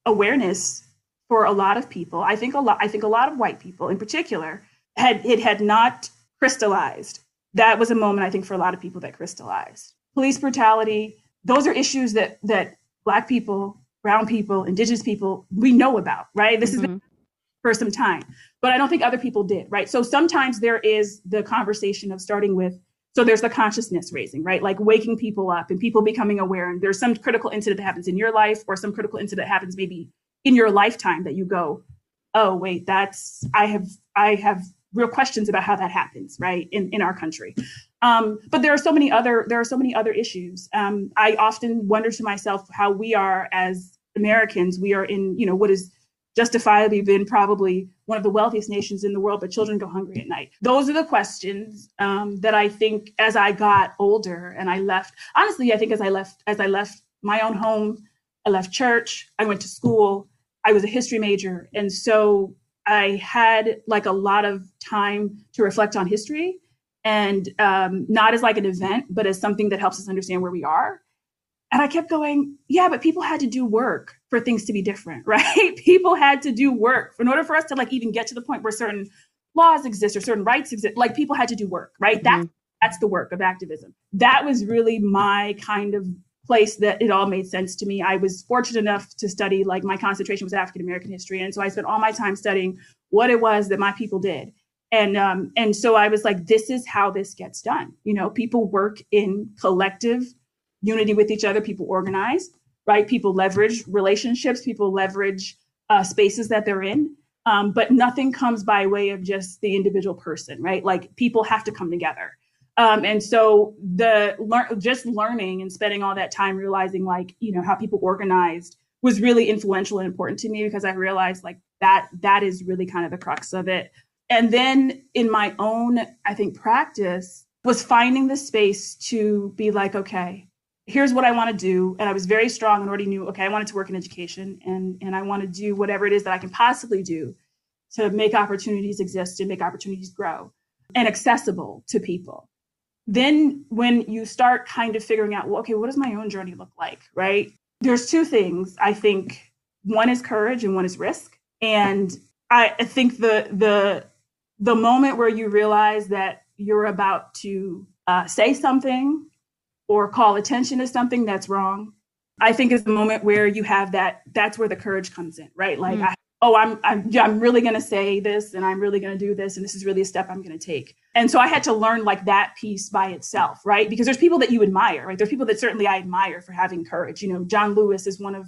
awareness 0.05 0.87
for 1.29 1.47
a 1.47 1.53
lot 1.53 1.77
of 1.77 1.91
people. 1.91 2.21
I 2.21 2.37
think 2.37 2.55
a 2.55 2.61
lot 2.61 2.79
I 2.81 2.87
think 2.87 3.03
a 3.03 3.09
lot 3.09 3.33
of 3.33 3.39
white 3.39 3.59
people 3.59 3.89
in 3.89 3.99
particular 3.99 4.63
had 4.97 5.27
it 5.27 5.41
had 5.41 5.61
not 5.61 6.11
crystallized. 6.39 7.19
That 7.55 7.81
was 7.81 7.91
a 7.91 7.97
moment 7.97 8.25
I 8.25 8.31
think 8.31 8.45
for 8.45 8.55
a 8.55 8.59
lot 8.59 8.73
of 8.73 8.81
people 8.81 9.01
that 9.01 9.15
crystallized 9.15 9.95
police 10.17 10.39
brutality. 10.39 11.23
Those 11.45 11.67
are 11.67 11.73
issues 11.73 12.15
that 12.15 12.39
that 12.43 12.77
Black 13.05 13.29
people, 13.29 13.79
Brown 14.03 14.27
people, 14.27 14.65
Indigenous 14.65 15.03
people 15.03 15.47
we 15.55 15.71
know 15.71 15.99
about, 15.99 16.27
right? 16.35 16.59
This 16.59 16.75
mm-hmm. 16.75 16.95
is 16.95 17.01
for 17.63 17.75
some 17.75 17.91
time, 17.91 18.23
but 18.63 18.73
I 18.73 18.79
don't 18.79 18.89
think 18.89 19.03
other 19.03 19.19
people 19.19 19.45
did, 19.45 19.67
right? 19.71 19.89
So 19.89 20.03
sometimes 20.03 20.61
there 20.61 20.79
is 20.79 21.21
the 21.25 21.43
conversation 21.43 22.11
of 22.11 22.21
starting 22.21 22.57
with. 22.57 22.75
So 23.15 23.25
there's 23.25 23.41
the 23.41 23.49
consciousness 23.49 24.13
raising, 24.13 24.43
right? 24.43 24.63
Like 24.63 24.79
waking 24.79 25.17
people 25.17 25.51
up 25.51 25.71
and 25.71 25.81
people 25.81 26.03
becoming 26.03 26.39
aware. 26.39 26.69
And 26.71 26.83
there's 26.83 26.99
some 26.99 27.17
critical 27.17 27.51
incident 27.51 27.79
that 27.79 27.85
happens 27.85 28.09
in 28.09 28.17
your 28.17 28.33
life, 28.33 28.63
or 28.67 28.77
some 28.77 28.93
critical 28.93 29.19
incident 29.19 29.47
that 29.47 29.53
happens 29.53 29.77
maybe 29.77 30.09
in 30.45 30.55
your 30.55 30.71
lifetime 30.71 31.25
that 31.25 31.35
you 31.35 31.45
go, 31.45 31.83
oh 32.35 32.55
wait, 32.55 32.87
that's 32.87 33.45
I 33.55 33.67
have 33.67 33.87
I 34.15 34.35
have 34.35 34.63
real 34.95 35.09
questions 35.09 35.49
about 35.49 35.63
how 35.63 35.77
that 35.77 35.91
happens, 35.91 36.39
right, 36.41 36.69
in, 36.73 36.89
in 36.91 37.03
our 37.03 37.15
country. 37.15 37.55
Um, 38.07 38.39
but 38.51 38.63
there 38.63 38.73
are 38.73 38.79
so 38.79 38.93
many 38.93 39.11
other 39.11 39.45
there 39.49 39.61
are 39.61 39.65
so 39.65 39.77
many 39.77 39.95
other 39.95 40.13
issues. 40.13 40.69
Um, 40.73 41.11
I 41.17 41.35
often 41.37 41.89
wonder 41.89 42.11
to 42.11 42.23
myself 42.23 42.69
how 42.73 42.91
we 42.91 43.15
are 43.15 43.49
as 43.53 43.99
Americans. 44.17 44.79
We 44.81 44.95
are 44.95 45.05
in 45.05 45.39
you 45.39 45.47
know 45.47 45.57
what 45.57 45.71
is 45.71 45.91
justifiably 46.37 47.01
been 47.01 47.25
probably 47.25 47.89
one 48.05 48.19
of 48.19 48.23
the 48.23 48.31
wealthiest 48.31 48.69
nations 48.69 49.03
in 49.05 49.15
the 49.15 49.21
world, 49.21 49.41
but 49.41 49.51
children 49.51 49.79
go 49.79 49.89
hungry 49.89 50.21
at 50.21 50.29
night. 50.29 50.51
Those 50.61 50.89
are 50.89 50.93
the 50.93 51.05
questions 51.05 51.89
um, 51.99 52.37
that 52.37 52.55
I 52.55 52.69
think 52.69 53.13
as 53.19 53.35
I 53.35 53.53
got 53.53 53.95
older 53.99 54.55
and 54.59 54.69
I 54.71 54.81
left. 54.81 55.15
Honestly, 55.35 55.73
I 55.73 55.77
think 55.79 55.93
as 55.93 56.01
I 56.01 56.11
left 56.11 56.43
as 56.47 56.61
I 56.61 56.67
left 56.67 57.01
my 57.23 57.41
own 57.41 57.55
home, 57.55 58.05
I 58.47 58.51
left 58.51 58.73
church. 58.73 59.29
I 59.39 59.45
went 59.47 59.61
to 59.63 59.69
school. 59.69 60.29
I 60.65 60.73
was 60.73 60.85
a 60.85 60.89
history 60.89 61.19
major, 61.19 61.69
and 61.75 61.93
so 61.93 62.55
I 62.87 63.21
had 63.23 63.81
like 63.89 64.07
a 64.07 64.13
lot 64.13 64.45
of 64.45 64.63
time 64.79 65.39
to 65.55 65.65
reflect 65.65 65.97
on 65.97 66.07
history 66.07 66.61
and 67.07 67.49
um, 67.61 68.05
not 68.09 68.35
as 68.35 68.43
like 68.43 68.59
an 68.59 68.67
event, 68.67 69.05
but 69.09 69.29
as 69.29 69.39
something 69.39 69.69
that 69.69 69.79
helps 69.79 70.01
us 70.01 70.09
understand 70.09 70.43
where 70.43 70.51
we 70.51 70.65
are. 70.65 71.01
And 71.71 71.81
I 71.81 71.87
kept 71.87 72.11
going, 72.11 72.57
yeah, 72.67 72.89
but 72.89 73.01
people 73.01 73.23
had 73.23 73.39
to 73.41 73.47
do 73.47 73.65
work 73.65 74.17
for 74.29 74.41
things 74.41 74.65
to 74.65 74.73
be 74.73 74.83
different, 74.83 75.25
right? 75.27 75.77
people 75.77 76.17
had 76.17 76.43
to 76.43 76.51
do 76.51 76.73
work 76.73 77.15
in 77.21 77.29
order 77.29 77.45
for 77.45 77.55
us 77.55 77.65
to 77.67 77.77
like 77.77 77.93
even 77.93 78.11
get 78.11 78.27
to 78.27 78.35
the 78.35 78.43
point 78.43 78.65
where 78.65 78.73
certain 78.73 79.09
laws 79.55 79.87
exist 79.87 80.17
or 80.17 80.21
certain 80.21 80.43
rights 80.43 80.73
exist. 80.73 80.97
Like 80.97 81.15
people 81.15 81.37
had 81.37 81.47
to 81.49 81.55
do 81.55 81.69
work, 81.69 81.93
right? 82.01 82.17
Mm-hmm. 82.23 82.41
That's 82.41 82.49
that's 82.83 82.99
the 82.99 83.07
work 83.07 83.31
of 83.33 83.41
activism. 83.41 83.95
That 84.13 84.45
was 84.45 84.67
really 84.67 84.99
my 84.99 85.55
kind 85.61 85.95
of 85.95 86.07
place 86.45 86.77
that 86.77 87.01
it 87.01 87.11
all 87.11 87.27
made 87.27 87.47
sense 87.47 87.77
to 87.77 87.87
me. 87.87 88.03
I 88.03 88.17
was 88.17 88.43
fortunate 88.43 88.81
enough 88.81 89.15
to 89.17 89.29
study, 89.29 89.65
like 89.65 89.83
my 89.83 89.97
concentration 89.97 90.45
was 90.45 90.53
African 90.53 90.83
American 90.83 91.11
history. 91.13 91.41
And 91.41 91.55
so 91.55 91.63
I 91.63 91.69
spent 91.69 91.87
all 91.87 92.01
my 92.01 92.11
time 92.11 92.35
studying 92.35 92.79
what 93.11 93.31
it 93.31 93.41
was 93.41 93.69
that 93.69 93.79
my 93.79 93.93
people 93.93 94.19
did. 94.19 94.53
And 94.97 95.15
um, 95.15 95.53
and 95.57 95.77
so 95.77 95.95
I 95.95 96.09
was 96.09 96.25
like, 96.25 96.47
this 96.47 96.71
is 96.71 96.87
how 96.87 97.11
this 97.11 97.35
gets 97.35 97.61
done. 97.61 97.93
You 98.05 98.15
know, 98.15 98.31
people 98.31 98.67
work 98.67 99.03
in 99.11 99.51
collective 99.61 100.23
unity 100.81 101.13
with 101.13 101.31
each 101.31 101.45
other. 101.45 101.61
People 101.61 101.85
organize, 101.87 102.49
right? 102.87 103.07
People 103.07 103.35
leverage 103.35 103.85
relationships. 103.89 104.63
People 104.63 104.91
leverage 104.91 105.59
uh, 105.91 106.03
spaces 106.03 106.49
that 106.49 106.65
they're 106.65 106.83
in. 106.83 107.15
Um, 107.45 107.73
but 107.73 107.91
nothing 107.91 108.33
comes 108.33 108.65
by 108.65 108.87
way 108.87 109.11
of 109.11 109.23
just 109.23 109.61
the 109.61 109.77
individual 109.77 110.15
person, 110.15 110.63
right? 110.63 110.83
Like 110.83 111.15
people 111.17 111.45
have 111.45 111.63
to 111.65 111.73
come 111.73 111.91
together. 111.91 112.33
Um, 112.79 113.05
and 113.05 113.23
so 113.23 113.75
the 113.97 114.35
learn 114.39 114.81
just 114.81 115.05
learning 115.05 115.61
and 115.61 115.71
spending 115.71 116.03
all 116.03 116.15
that 116.15 116.31
time 116.31 116.57
realizing 116.57 117.05
like 117.05 117.37
you 117.41 117.53
know 117.53 117.63
how 117.63 117.75
people 117.75 117.99
organized 118.03 118.79
was 119.03 119.21
really 119.21 119.51
influential 119.51 119.99
and 119.99 120.07
important 120.07 120.39
to 120.41 120.49
me 120.49 120.65
because 120.65 120.87
I 120.87 120.93
realized 120.93 121.45
like 121.45 121.59
that 121.83 122.09
that 122.21 122.43
is 122.43 122.65
really 122.65 122.87
kind 122.87 123.05
of 123.05 123.11
the 123.11 123.19
crux 123.19 123.53
of 123.53 123.69
it. 123.69 123.93
And 124.29 124.53
then 124.53 125.03
in 125.15 125.31
my 125.31 125.55
own 125.59 126.01
I 126.25 126.35
think 126.35 126.57
practice 126.57 127.47
was 127.65 127.83
finding 127.83 128.29
the 128.29 128.37
space 128.37 128.95
to 128.97 129.53
be 129.57 129.71
like 129.71 129.95
okay 129.95 130.49
here's 130.87 131.13
what 131.13 131.25
I 131.25 131.33
want 131.33 131.51
to 131.51 131.57
do. 131.57 131.97
And 131.99 132.09
I 132.09 132.13
was 132.13 132.27
very 132.27 132.49
strong 132.49 132.81
and 132.81 132.89
already 132.89 133.07
knew, 133.07 133.29
okay, 133.29 133.45
I 133.45 133.49
wanted 133.49 133.69
to 133.69 133.75
work 133.75 133.91
in 133.91 133.97
education 133.97 134.61
and, 134.65 134.97
and 135.03 135.15
I 135.15 135.23
want 135.23 135.43
to 135.43 135.49
do 135.49 135.75
whatever 135.75 136.07
it 136.07 136.13
is 136.13 136.23
that 136.25 136.33
I 136.33 136.39
can 136.39 136.51
possibly 136.51 137.03
do 137.03 137.35
to 137.95 138.11
make 138.11 138.35
opportunities 138.35 139.01
exist 139.01 139.41
and 139.41 139.49
make 139.49 139.61
opportunities 139.61 140.11
grow 140.11 140.53
and 140.95 141.09
accessible 141.09 141.85
to 141.89 142.01
people. 142.01 142.49
Then 143.09 143.65
when 143.69 144.03
you 144.03 144.25
start 144.25 144.67
kind 144.67 144.97
of 144.97 145.05
figuring 145.05 145.35
out, 145.35 145.49
well, 145.49 145.61
okay, 145.61 145.75
what 145.75 145.87
does 145.87 145.97
my 145.97 146.15
own 146.15 146.31
journey 146.31 146.55
look 146.55 146.73
like? 146.79 147.01
Right. 147.15 147.53
There's 147.81 148.09
two 148.09 148.25
things. 148.25 148.77
I 148.81 148.93
think 148.93 149.41
one 149.85 150.09
is 150.09 150.23
courage 150.23 150.65
and 150.65 150.75
one 150.75 150.85
is 150.85 150.99
risk. 150.99 151.39
And 151.61 152.17
I, 152.51 152.75
I 152.79 152.85
think 152.85 153.19
the 153.19 153.49
the 153.53 154.07
the 154.59 154.75
moment 154.75 155.17
where 155.17 155.29
you 155.29 155.49
realize 155.49 156.09
that 156.09 156.43
you're 156.57 156.87
about 156.87 157.35
to 157.35 157.87
uh, 158.07 158.27
say 158.27 158.55
something 158.55 159.27
or 159.89 160.09
call 160.09 160.37
attention 160.37 160.79
to 160.79 160.87
something 160.87 161.25
that's 161.25 161.49
wrong 161.49 161.93
i 162.41 162.53
think 162.53 162.73
is 162.73 162.85
the 162.85 162.91
moment 162.91 163.25
where 163.25 163.47
you 163.47 163.63
have 163.63 163.93
that 163.93 164.23
that's 164.33 164.59
where 164.59 164.69
the 164.69 164.77
courage 164.77 165.13
comes 165.15 165.39
in 165.39 165.49
right? 165.55 165.79
Like 165.79 165.99
mm. 165.99 166.07
I, 166.07 166.15
oh 166.43 166.55
i'm 166.55 166.79
i'm 166.85 167.11
i'm 167.19 167.41
really 167.41 167.61
going 167.61 167.75
to 167.75 167.81
say 167.81 168.21
this 168.21 168.55
and 168.55 168.65
i'm 168.65 168.79
really 168.81 169.01
going 169.01 169.17
to 169.17 169.27
do 169.27 169.35
this 169.35 169.57
and 169.57 169.65
this 169.65 169.75
is 169.75 169.85
really 169.85 170.03
a 170.03 170.05
step 170.05 170.29
i'm 170.29 170.43
going 170.43 170.57
to 170.57 170.65
take. 170.65 170.97
And 171.15 171.31
so 171.31 171.39
i 171.39 171.47
had 171.47 171.63
to 171.65 171.73
learn 171.73 172.05
like 172.05 172.25
that 172.27 172.55
piece 172.61 172.91
by 172.91 173.11
itself 173.11 173.61
right? 173.65 173.89
Because 173.89 174.07
there's 174.07 174.19
people 174.19 174.39
that 174.41 174.51
you 174.51 174.63
admire 174.63 175.07
right? 175.07 175.17
There's 175.17 175.31
people 175.31 175.47
that 175.47 175.59
certainly 175.59 175.87
i 175.87 175.97
admire 175.97 176.41
for 176.41 176.53
having 176.53 176.85
courage. 176.85 177.23
You 177.23 177.33
know 177.33 177.45
john 177.45 177.75
lewis 177.75 178.07
is 178.07 178.21
one 178.21 178.35
of 178.35 178.47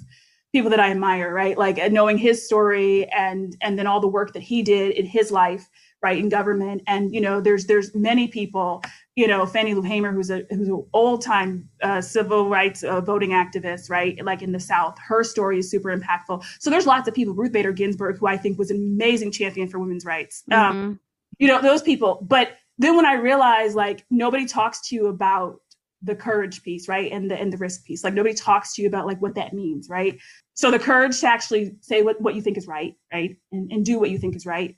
people 0.53 0.71
that 0.71 0.81
i 0.81 0.91
admire 0.91 1.33
right? 1.33 1.57
Like 1.57 1.91
knowing 1.91 2.19
his 2.19 2.45
story 2.45 3.07
and 3.07 3.57
and 3.63 3.79
then 3.79 3.87
all 3.87 4.01
the 4.01 4.09
work 4.09 4.33
that 4.35 4.43
he 4.43 4.63
did 4.63 4.93
in 4.93 5.07
his 5.07 5.31
life 5.31 5.69
right 6.03 6.19
in 6.19 6.29
government. 6.29 6.83
And 6.87 7.15
you 7.15 7.21
know 7.21 7.41
there's 7.41 7.67
there's 7.67 7.95
many 7.95 8.29
people 8.29 8.83
you 9.17 9.27
know 9.27 9.47
fannie 9.47 9.75
lou 9.75 9.83
hamer 9.83 10.13
who's 10.13 10.31
a 10.31 10.45
who's 10.51 10.69
an 10.69 10.85
old 10.93 11.23
time 11.23 11.69
uh, 11.83 12.01
civil 12.01 12.49
rights 12.49 12.85
uh, 12.85 13.01
voting 13.01 13.31
activist 13.31 13.91
right 13.91 14.23
like 14.25 14.43
in 14.43 14.53
the 14.53 14.61
south. 14.61 14.97
Her 14.99 15.25
story 15.25 15.59
is 15.59 15.71
super 15.71 15.97
impactful. 15.97 16.45
So 16.61 16.71
there's 16.71 16.87
lots 16.87 17.09
of 17.09 17.15
people 17.15 17.35
ruth 17.35 17.53
bader 17.53 17.73
ginsburg 17.73 18.19
who 18.19 18.27
i 18.27 18.37
think 18.37 18.59
was 18.59 18.71
an 18.71 18.77
amazing 18.77 19.33
champion 19.33 19.69
for 19.69 19.79
women's 19.79 20.05
rights. 20.05 20.45
Um, 20.51 20.59
mm-hmm. 20.59 20.79
um, 20.79 21.01
you 21.39 21.49
know 21.49 21.61
those 21.61 21.83
people. 21.83 22.25
But 22.27 22.53
then 22.79 22.97
when 22.97 23.07
i 23.07 23.15
realized 23.15 23.75
like 23.75 24.05
nobody 24.11 24.47
talks 24.47 24.89
to 24.89 24.95
you 24.95 25.09
about 25.09 25.61
the 26.03 26.15
courage 26.15 26.63
piece 26.63 26.87
right 26.87 27.11
and 27.11 27.29
the 27.29 27.37
and 27.37 27.53
the 27.53 27.57
risk 27.57 27.85
piece. 27.85 28.05
Like 28.05 28.15
nobody 28.15 28.35
talks 28.35 28.75
to 28.75 28.83
you 28.83 28.89
about 28.89 29.07
like 29.07 29.21
what 29.21 29.35
that 29.35 29.53
means 29.53 29.89
right? 29.89 30.17
So 30.55 30.71
the 30.71 30.79
courage 30.79 31.21
to 31.21 31.27
actually 31.27 31.77
say 31.81 32.03
what, 32.03 32.21
what 32.21 32.35
you 32.35 32.43
think 32.43 32.57
is 32.57 32.69
right 32.69 32.95
right 33.13 33.37
and, 33.51 33.73
and 33.73 33.85
do 33.85 33.99
what 33.99 34.11
you 34.11 34.19
think 34.19 34.37
is 34.37 34.47
right 34.47 34.77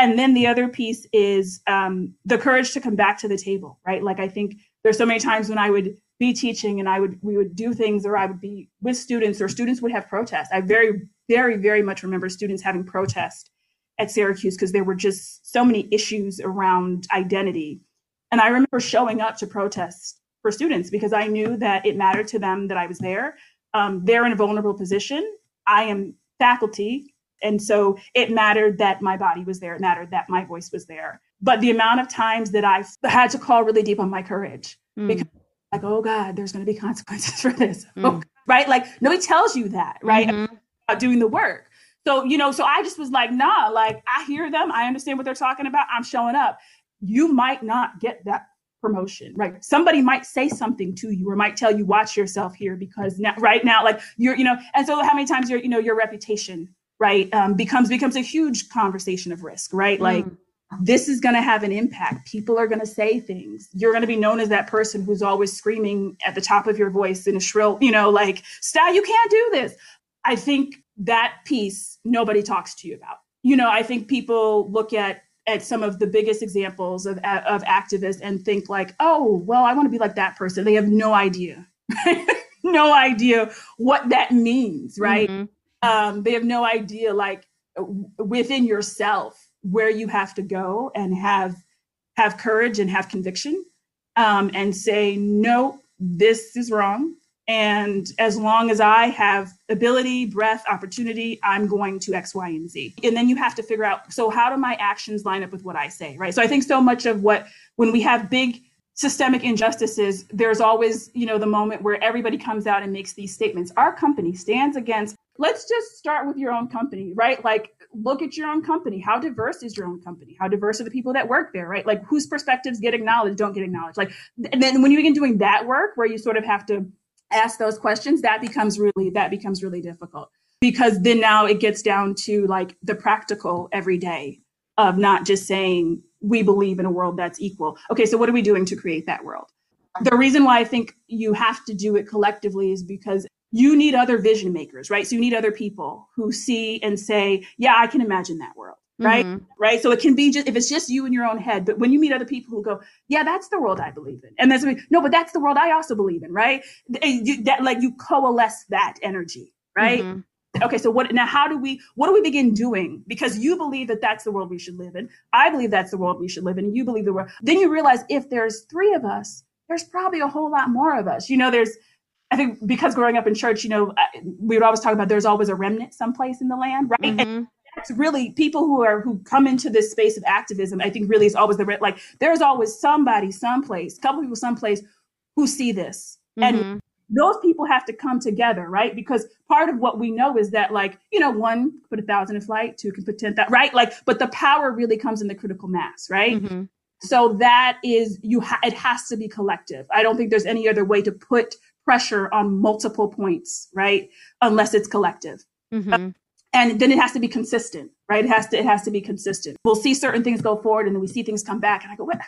and 0.00 0.18
then 0.18 0.32
the 0.32 0.46
other 0.46 0.66
piece 0.66 1.06
is 1.12 1.60
um, 1.66 2.14
the 2.24 2.38
courage 2.38 2.72
to 2.72 2.80
come 2.80 2.96
back 2.96 3.18
to 3.18 3.28
the 3.28 3.36
table 3.36 3.78
right? 3.86 4.02
Like 4.02 4.18
i 4.20 4.28
think 4.28 4.56
there's 4.82 4.98
so 4.98 5.06
many 5.06 5.20
times 5.20 5.48
when 5.48 5.58
i 5.58 5.70
would 5.70 5.96
be 6.18 6.32
teaching 6.32 6.80
and 6.80 6.88
i 6.88 6.98
would 7.00 7.18
we 7.22 7.36
would 7.36 7.54
do 7.54 7.72
things 7.74 8.04
or 8.04 8.16
i 8.16 8.26
would 8.26 8.40
be 8.40 8.68
with 8.82 8.96
students 8.96 9.40
or 9.40 9.48
students 9.48 9.80
would 9.82 9.92
have 9.92 10.08
protests. 10.08 10.48
I 10.52 10.60
very 10.60 11.02
very 11.28 11.56
very 11.56 11.82
much 11.82 12.02
remember 12.02 12.28
students 12.28 12.62
having 12.62 12.84
protest 12.84 13.50
at 13.98 14.10
syracuse 14.10 14.56
because 14.56 14.72
there 14.72 14.84
were 14.84 14.94
just 14.94 15.50
so 15.50 15.64
many 15.64 15.88
issues 15.90 16.40
around 16.40 17.06
identity. 17.12 17.80
And 18.32 18.40
i 18.40 18.48
remember 18.48 18.80
showing 18.80 19.20
up 19.20 19.36
to 19.38 19.46
protest 19.46 20.20
for 20.42 20.50
students 20.50 20.90
because 20.90 21.12
i 21.12 21.26
knew 21.26 21.56
that 21.58 21.84
it 21.84 21.96
mattered 21.96 22.28
to 22.28 22.38
them 22.38 22.68
that 22.68 22.78
i 22.78 22.86
was 22.86 22.98
there. 22.98 23.36
Um, 23.72 24.04
they're 24.04 24.26
in 24.26 24.32
a 24.32 24.36
vulnerable 24.36 24.74
position. 24.74 25.22
I 25.66 25.84
am 25.84 26.14
faculty 26.38 27.14
and 27.42 27.60
so 27.60 27.98
it 28.14 28.30
mattered 28.30 28.78
that 28.78 29.02
my 29.02 29.16
body 29.16 29.44
was 29.44 29.60
there. 29.60 29.74
It 29.74 29.80
mattered 29.80 30.10
that 30.10 30.28
my 30.28 30.44
voice 30.44 30.70
was 30.72 30.86
there. 30.86 31.20
But 31.40 31.60
the 31.60 31.70
amount 31.70 32.00
of 32.00 32.08
times 32.08 32.50
that 32.52 32.64
I 32.64 32.84
had 33.04 33.30
to 33.30 33.38
call 33.38 33.64
really 33.64 33.82
deep 33.82 34.00
on 34.00 34.10
my 34.10 34.22
courage 34.22 34.78
mm. 34.98 35.08
because 35.08 35.26
like, 35.72 35.84
oh 35.84 36.02
God, 36.02 36.36
there's 36.36 36.52
going 36.52 36.64
to 36.64 36.70
be 36.70 36.78
consequences 36.78 37.40
for 37.40 37.52
this. 37.52 37.86
Mm. 37.96 38.04
Oh, 38.04 38.22
right. 38.46 38.68
Like 38.68 38.86
nobody 39.00 39.22
tells 39.22 39.56
you 39.56 39.68
that, 39.70 39.98
right? 40.02 40.28
Mm-hmm. 40.28 40.54
About 40.88 41.00
doing 41.00 41.18
the 41.18 41.28
work. 41.28 41.66
So, 42.06 42.24
you 42.24 42.38
know, 42.38 42.50
so 42.50 42.64
I 42.64 42.82
just 42.82 42.98
was 42.98 43.10
like, 43.10 43.30
nah, 43.30 43.68
like 43.68 44.02
I 44.08 44.24
hear 44.24 44.50
them. 44.50 44.72
I 44.72 44.86
understand 44.86 45.18
what 45.18 45.24
they're 45.24 45.34
talking 45.34 45.66
about. 45.66 45.86
I'm 45.92 46.02
showing 46.02 46.34
up. 46.34 46.58
You 47.00 47.32
might 47.32 47.62
not 47.62 48.00
get 48.00 48.24
that 48.24 48.46
promotion, 48.80 49.34
right? 49.36 49.62
Somebody 49.62 50.00
might 50.00 50.24
say 50.24 50.48
something 50.48 50.94
to 50.96 51.10
you 51.10 51.30
or 51.30 51.36
might 51.36 51.56
tell 51.56 51.76
you, 51.76 51.84
watch 51.84 52.16
yourself 52.16 52.54
here 52.54 52.76
because 52.76 53.18
now, 53.18 53.34
right 53.38 53.64
now, 53.64 53.84
like 53.84 54.00
you're, 54.16 54.34
you 54.34 54.44
know, 54.44 54.56
and 54.74 54.86
so 54.86 55.02
how 55.02 55.14
many 55.14 55.26
times 55.26 55.50
your, 55.50 55.60
you 55.60 55.68
know, 55.68 55.78
your 55.78 55.96
reputation 55.96 56.74
right 57.00 57.32
um, 57.34 57.54
becomes 57.54 57.88
becomes 57.88 58.14
a 58.14 58.20
huge 58.20 58.68
conversation 58.68 59.32
of 59.32 59.42
risk 59.42 59.72
right? 59.72 59.98
Mm. 59.98 60.02
like 60.02 60.26
this 60.82 61.08
is 61.08 61.18
going 61.18 61.34
to 61.34 61.42
have 61.42 61.64
an 61.64 61.72
impact. 61.72 62.30
People 62.30 62.56
are 62.56 62.68
going 62.68 62.78
to 62.78 62.86
say 62.86 63.18
things. 63.18 63.68
You're 63.72 63.90
going 63.90 64.02
to 64.02 64.06
be 64.06 64.14
known 64.14 64.38
as 64.38 64.48
that 64.50 64.68
person 64.68 65.02
who's 65.02 65.20
always 65.20 65.52
screaming 65.52 66.16
at 66.24 66.36
the 66.36 66.40
top 66.40 66.68
of 66.68 66.78
your 66.78 66.90
voice 66.90 67.26
in 67.26 67.36
a 67.36 67.40
shrill 67.40 67.76
you 67.80 67.90
know 67.90 68.08
like 68.10 68.44
stop 68.60 68.94
you 68.94 69.02
can't 69.02 69.30
do 69.30 69.48
this. 69.52 69.74
I 70.24 70.36
think 70.36 70.76
that 70.98 71.38
piece 71.44 71.98
nobody 72.04 72.42
talks 72.42 72.74
to 72.76 72.88
you 72.88 72.94
about. 72.94 73.16
You 73.42 73.56
know 73.56 73.70
i 73.70 73.82
think 73.82 74.06
people 74.06 74.70
look 74.70 74.92
at 74.92 75.22
at 75.46 75.62
some 75.62 75.82
of 75.82 75.98
the 75.98 76.06
biggest 76.06 76.42
examples 76.42 77.06
of 77.06 77.16
of 77.18 77.64
activists 77.64 78.20
and 78.22 78.44
think 78.44 78.68
like 78.68 78.94
oh 79.00 79.42
well 79.46 79.64
i 79.64 79.72
want 79.72 79.86
to 79.86 79.90
be 79.90 79.98
like 79.98 80.14
that 80.16 80.36
person. 80.36 80.64
They 80.64 80.74
have 80.74 80.88
no 80.88 81.14
idea. 81.14 81.66
No 82.62 82.92
idea 82.92 83.50
what 83.78 84.10
that 84.10 84.32
means 84.32 84.98
right? 84.98 85.30
Mm-hmm 85.30 85.44
um, 85.82 86.22
they 86.22 86.32
have 86.32 86.44
no 86.44 86.64
idea 86.64 87.12
like 87.14 87.46
within 88.18 88.64
yourself 88.64 89.48
where 89.62 89.90
you 89.90 90.08
have 90.08 90.34
to 90.34 90.42
go 90.42 90.90
and 90.94 91.14
have 91.14 91.56
have 92.16 92.36
courage 92.36 92.78
and 92.78 92.90
have 92.90 93.08
conviction 93.08 93.64
um, 94.16 94.50
and 94.54 94.76
say 94.76 95.16
no 95.16 95.80
this 96.00 96.56
is 96.56 96.70
wrong. 96.70 97.14
And 97.46 98.06
as 98.18 98.36
long 98.36 98.70
as 98.70 98.80
i 98.80 99.06
have 99.06 99.50
ability 99.68 100.24
breath 100.26 100.64
opportunity 100.70 101.40
i'm 101.42 101.66
going 101.66 101.98
to 102.00 102.14
x 102.14 102.34
y 102.34 102.48
and 102.48 102.70
z. 102.70 102.94
And 103.02 103.16
then 103.16 103.28
you 103.28 103.36
have 103.36 103.54
to 103.56 103.62
figure 103.62 103.84
out 103.84 104.12
so 104.12 104.30
how 104.30 104.50
do 104.50 104.56
my 104.56 104.74
actions 104.78 105.24
line 105.24 105.42
up 105.42 105.50
with 105.50 105.64
what 105.64 105.76
i 105.76 105.88
say 105.88 106.16
right? 106.16 106.32
So 106.32 106.42
i 106.42 106.46
think 106.46 106.62
so 106.62 106.80
much 106.80 107.06
of 107.06 107.22
what 107.22 107.46
when 107.76 107.90
we 107.92 108.00
have 108.02 108.30
big 108.30 108.62
systemic 108.94 109.42
injustices 109.42 110.24
there's 110.24 110.60
always 110.60 111.10
you 111.14 111.26
know 111.26 111.38
the 111.38 111.46
moment 111.46 111.82
where 111.82 112.02
everybody 112.04 112.36
comes 112.36 112.66
out 112.66 112.82
and 112.82 112.92
makes 112.92 113.14
these 113.14 113.34
statements. 113.34 113.72
Our 113.76 113.92
company 113.94 114.34
stands 114.34 114.76
against 114.76 115.16
let's 115.40 115.66
just 115.66 115.96
start 115.96 116.26
with 116.26 116.36
your 116.36 116.52
own 116.52 116.68
company, 116.68 117.12
right? 117.16 117.42
Like, 117.42 117.70
look 117.94 118.20
at 118.20 118.36
your 118.36 118.46
own 118.46 118.62
company. 118.62 119.00
How 119.00 119.18
diverse 119.18 119.62
is 119.62 119.74
your 119.74 119.86
own 119.86 120.00
company? 120.02 120.36
How 120.38 120.48
diverse 120.48 120.82
are 120.82 120.84
the 120.84 120.90
people 120.90 121.14
that 121.14 121.28
work 121.28 121.54
there, 121.54 121.66
right? 121.66 121.86
Like, 121.86 122.04
whose 122.04 122.26
perspectives 122.26 122.78
get 122.78 122.92
acknowledged, 122.92 123.38
don't 123.38 123.54
get 123.54 123.64
acknowledged? 123.64 123.96
Like, 123.96 124.12
and 124.52 124.62
then 124.62 124.82
when 124.82 124.90
you 124.90 124.98
begin 124.98 125.14
doing 125.14 125.38
that 125.38 125.66
work, 125.66 125.92
where 125.94 126.06
you 126.06 126.18
sort 126.18 126.36
of 126.36 126.44
have 126.44 126.66
to 126.66 126.86
ask 127.32 127.58
those 127.58 127.78
questions, 127.78 128.20
that 128.20 128.42
becomes 128.42 128.78
really 128.78 129.08
that 129.14 129.30
becomes 129.30 129.62
really 129.62 129.80
difficult 129.80 130.30
because 130.60 131.00
then 131.00 131.20
now 131.20 131.46
it 131.46 131.58
gets 131.58 131.80
down 131.80 132.14
to 132.14 132.46
like 132.46 132.76
the 132.82 132.94
practical 132.94 133.70
every 133.72 133.96
day 133.96 134.40
of 134.76 134.98
not 134.98 135.24
just 135.24 135.46
saying 135.46 136.02
we 136.20 136.42
believe 136.42 136.78
in 136.78 136.84
a 136.84 136.90
world 136.90 137.16
that's 137.16 137.40
equal. 137.40 137.78
Okay, 137.90 138.04
so 138.04 138.18
what 138.18 138.28
are 138.28 138.32
we 138.32 138.42
doing 138.42 138.66
to 138.66 138.76
create 138.76 139.06
that 139.06 139.24
world? 139.24 139.46
The 140.02 140.16
reason 140.16 140.44
why 140.44 140.58
I 140.58 140.64
think 140.64 140.94
you 141.06 141.32
have 141.32 141.64
to 141.64 141.74
do 141.74 141.96
it 141.96 142.06
collectively 142.06 142.72
is 142.72 142.82
because 142.82 143.26
you 143.52 143.76
need 143.76 143.94
other 143.94 144.18
vision 144.18 144.52
makers, 144.52 144.90
right? 144.90 145.06
So 145.06 145.14
you 145.14 145.20
need 145.20 145.34
other 145.34 145.52
people 145.52 146.08
who 146.16 146.32
see 146.32 146.82
and 146.82 146.98
say, 146.98 147.46
yeah, 147.58 147.74
I 147.76 147.86
can 147.86 148.00
imagine 148.00 148.38
that 148.38 148.56
world. 148.56 148.76
Right. 149.02 149.24
Mm-hmm. 149.24 149.44
Right. 149.58 149.80
So 149.80 149.90
it 149.92 150.00
can 150.00 150.14
be 150.14 150.30
just 150.30 150.46
if 150.46 150.54
it's 150.54 150.68
just 150.68 150.90
you 150.90 151.06
in 151.06 151.12
your 151.14 151.24
own 151.24 151.38
head, 151.38 151.64
but 151.64 151.78
when 151.78 151.90
you 151.90 151.98
meet 151.98 152.12
other 152.12 152.26
people 152.26 152.54
who 152.54 152.62
go, 152.62 152.82
yeah, 153.08 153.22
that's 153.22 153.48
the 153.48 153.58
world 153.58 153.80
I 153.80 153.90
believe 153.90 154.22
in. 154.24 154.34
And 154.38 154.52
that's 154.52 154.62
no, 154.90 155.00
but 155.00 155.10
that's 155.10 155.32
the 155.32 155.40
world 155.40 155.56
I 155.56 155.72
also 155.72 155.94
believe 155.94 156.22
in. 156.22 156.34
Right. 156.34 156.62
You, 157.02 157.42
that 157.44 157.64
like 157.64 157.80
you 157.80 157.94
coalesce 157.94 158.66
that 158.68 158.96
energy. 159.02 159.54
Right. 159.74 160.02
Mm-hmm. 160.02 160.62
Okay. 160.64 160.76
So 160.76 160.90
what 160.90 161.10
now? 161.14 161.24
How 161.24 161.48
do 161.48 161.56
we, 161.56 161.80
what 161.94 162.08
do 162.08 162.12
we 162.12 162.20
begin 162.20 162.52
doing? 162.52 163.02
Because 163.06 163.38
you 163.38 163.56
believe 163.56 163.88
that 163.88 164.02
that's 164.02 164.24
the 164.24 164.32
world 164.32 164.50
we 164.50 164.58
should 164.58 164.76
live 164.76 164.94
in. 164.94 165.08
I 165.32 165.48
believe 165.48 165.70
that's 165.70 165.92
the 165.92 165.96
world 165.96 166.20
we 166.20 166.28
should 166.28 166.44
live 166.44 166.58
in. 166.58 166.66
And 166.66 166.76
you 166.76 166.84
believe 166.84 167.06
the 167.06 167.14
world. 167.14 167.30
Then 167.40 167.58
you 167.58 167.72
realize 167.72 168.04
if 168.10 168.28
there's 168.28 168.66
three 168.70 168.92
of 168.92 169.06
us, 169.06 169.44
there's 169.68 169.84
probably 169.84 170.20
a 170.20 170.28
whole 170.28 170.50
lot 170.50 170.68
more 170.68 170.98
of 170.98 171.08
us. 171.08 171.30
You 171.30 171.38
know, 171.38 171.50
there's, 171.50 171.74
I 172.30 172.36
think 172.36 172.64
because 172.66 172.94
growing 172.94 173.16
up 173.16 173.26
in 173.26 173.34
church, 173.34 173.64
you 173.64 173.70
know, 173.70 173.94
we 174.38 174.56
would 174.56 174.62
always 174.62 174.80
talk 174.80 174.92
about 174.92 175.08
there's 175.08 175.24
always 175.24 175.48
a 175.48 175.54
remnant 175.54 175.94
someplace 175.94 176.40
in 176.40 176.48
the 176.48 176.56
land, 176.56 176.90
right? 176.90 177.16
Mm-hmm. 177.16 177.44
that's 177.76 177.90
really 177.92 178.30
people 178.32 178.62
who 178.62 178.82
are 178.84 179.00
who 179.00 179.18
come 179.20 179.46
into 179.46 179.70
this 179.70 179.90
space 179.90 180.16
of 180.16 180.24
activism. 180.26 180.80
I 180.80 180.90
think 180.90 181.10
really 181.10 181.26
is 181.26 181.34
always 181.34 181.56
the 181.56 181.78
like 181.80 181.98
there's 182.18 182.40
always 182.40 182.78
somebody, 182.78 183.30
someplace, 183.30 183.98
couple 183.98 184.20
people, 184.20 184.36
someplace 184.36 184.82
who 185.36 185.46
see 185.46 185.72
this, 185.72 186.18
mm-hmm. 186.38 186.56
and 186.56 186.82
those 187.10 187.36
people 187.42 187.64
have 187.64 187.84
to 187.86 187.92
come 187.92 188.20
together, 188.20 188.68
right? 188.68 188.94
Because 188.94 189.26
part 189.48 189.68
of 189.68 189.78
what 189.78 189.98
we 189.98 190.10
know 190.10 190.38
is 190.38 190.50
that, 190.52 190.72
like, 190.72 190.98
you 191.10 191.18
know, 191.18 191.30
one 191.30 191.72
put 191.88 191.98
a 191.98 192.02
thousand 192.02 192.36
in 192.36 192.42
flight, 192.42 192.78
two 192.78 192.92
can 192.92 193.04
put 193.04 193.18
ten 193.18 193.34
thousand, 193.34 193.52
right? 193.52 193.74
Like, 193.74 193.92
but 194.04 194.18
the 194.18 194.28
power 194.28 194.70
really 194.70 194.96
comes 194.96 195.20
in 195.20 195.28
the 195.28 195.34
critical 195.34 195.68
mass, 195.68 196.08
right? 196.08 196.40
Mm-hmm. 196.40 196.62
So 197.00 197.32
that 197.34 197.78
is 197.82 198.18
you. 198.22 198.40
Ha- 198.40 198.60
it 198.62 198.74
has 198.74 199.08
to 199.08 199.16
be 199.16 199.26
collective. 199.26 199.86
I 199.92 200.02
don't 200.02 200.16
think 200.16 200.30
there's 200.30 200.46
any 200.46 200.68
other 200.68 200.84
way 200.84 201.02
to 201.02 201.12
put 201.12 201.56
pressure 201.90 202.32
on 202.32 202.56
multiple 202.56 203.08
points, 203.08 203.66
right? 203.74 204.08
Unless 204.42 204.74
it's 204.74 204.86
collective. 204.86 205.44
Mm-hmm. 205.74 206.10
and 206.52 206.80
then 206.80 206.90
it 206.92 206.98
has 206.98 207.12
to 207.12 207.20
be 207.20 207.28
consistent, 207.28 207.90
right? 208.08 208.24
It 208.24 208.28
has 208.28 208.46
to 208.48 208.58
it 208.58 208.64
has 208.64 208.82
to 208.82 208.92
be 208.92 209.00
consistent. 209.00 209.56
We'll 209.64 209.82
see 209.86 209.94
certain 209.94 210.22
things 210.22 210.40
go 210.40 210.56
forward, 210.56 210.86
and 210.86 210.94
then 210.94 211.00
we 211.00 211.08
see 211.08 211.24
things 211.24 211.42
come 211.42 211.58
back, 211.58 211.82
and 211.82 211.92
I 211.92 211.96
go, 211.96 212.04
what? 212.04 212.20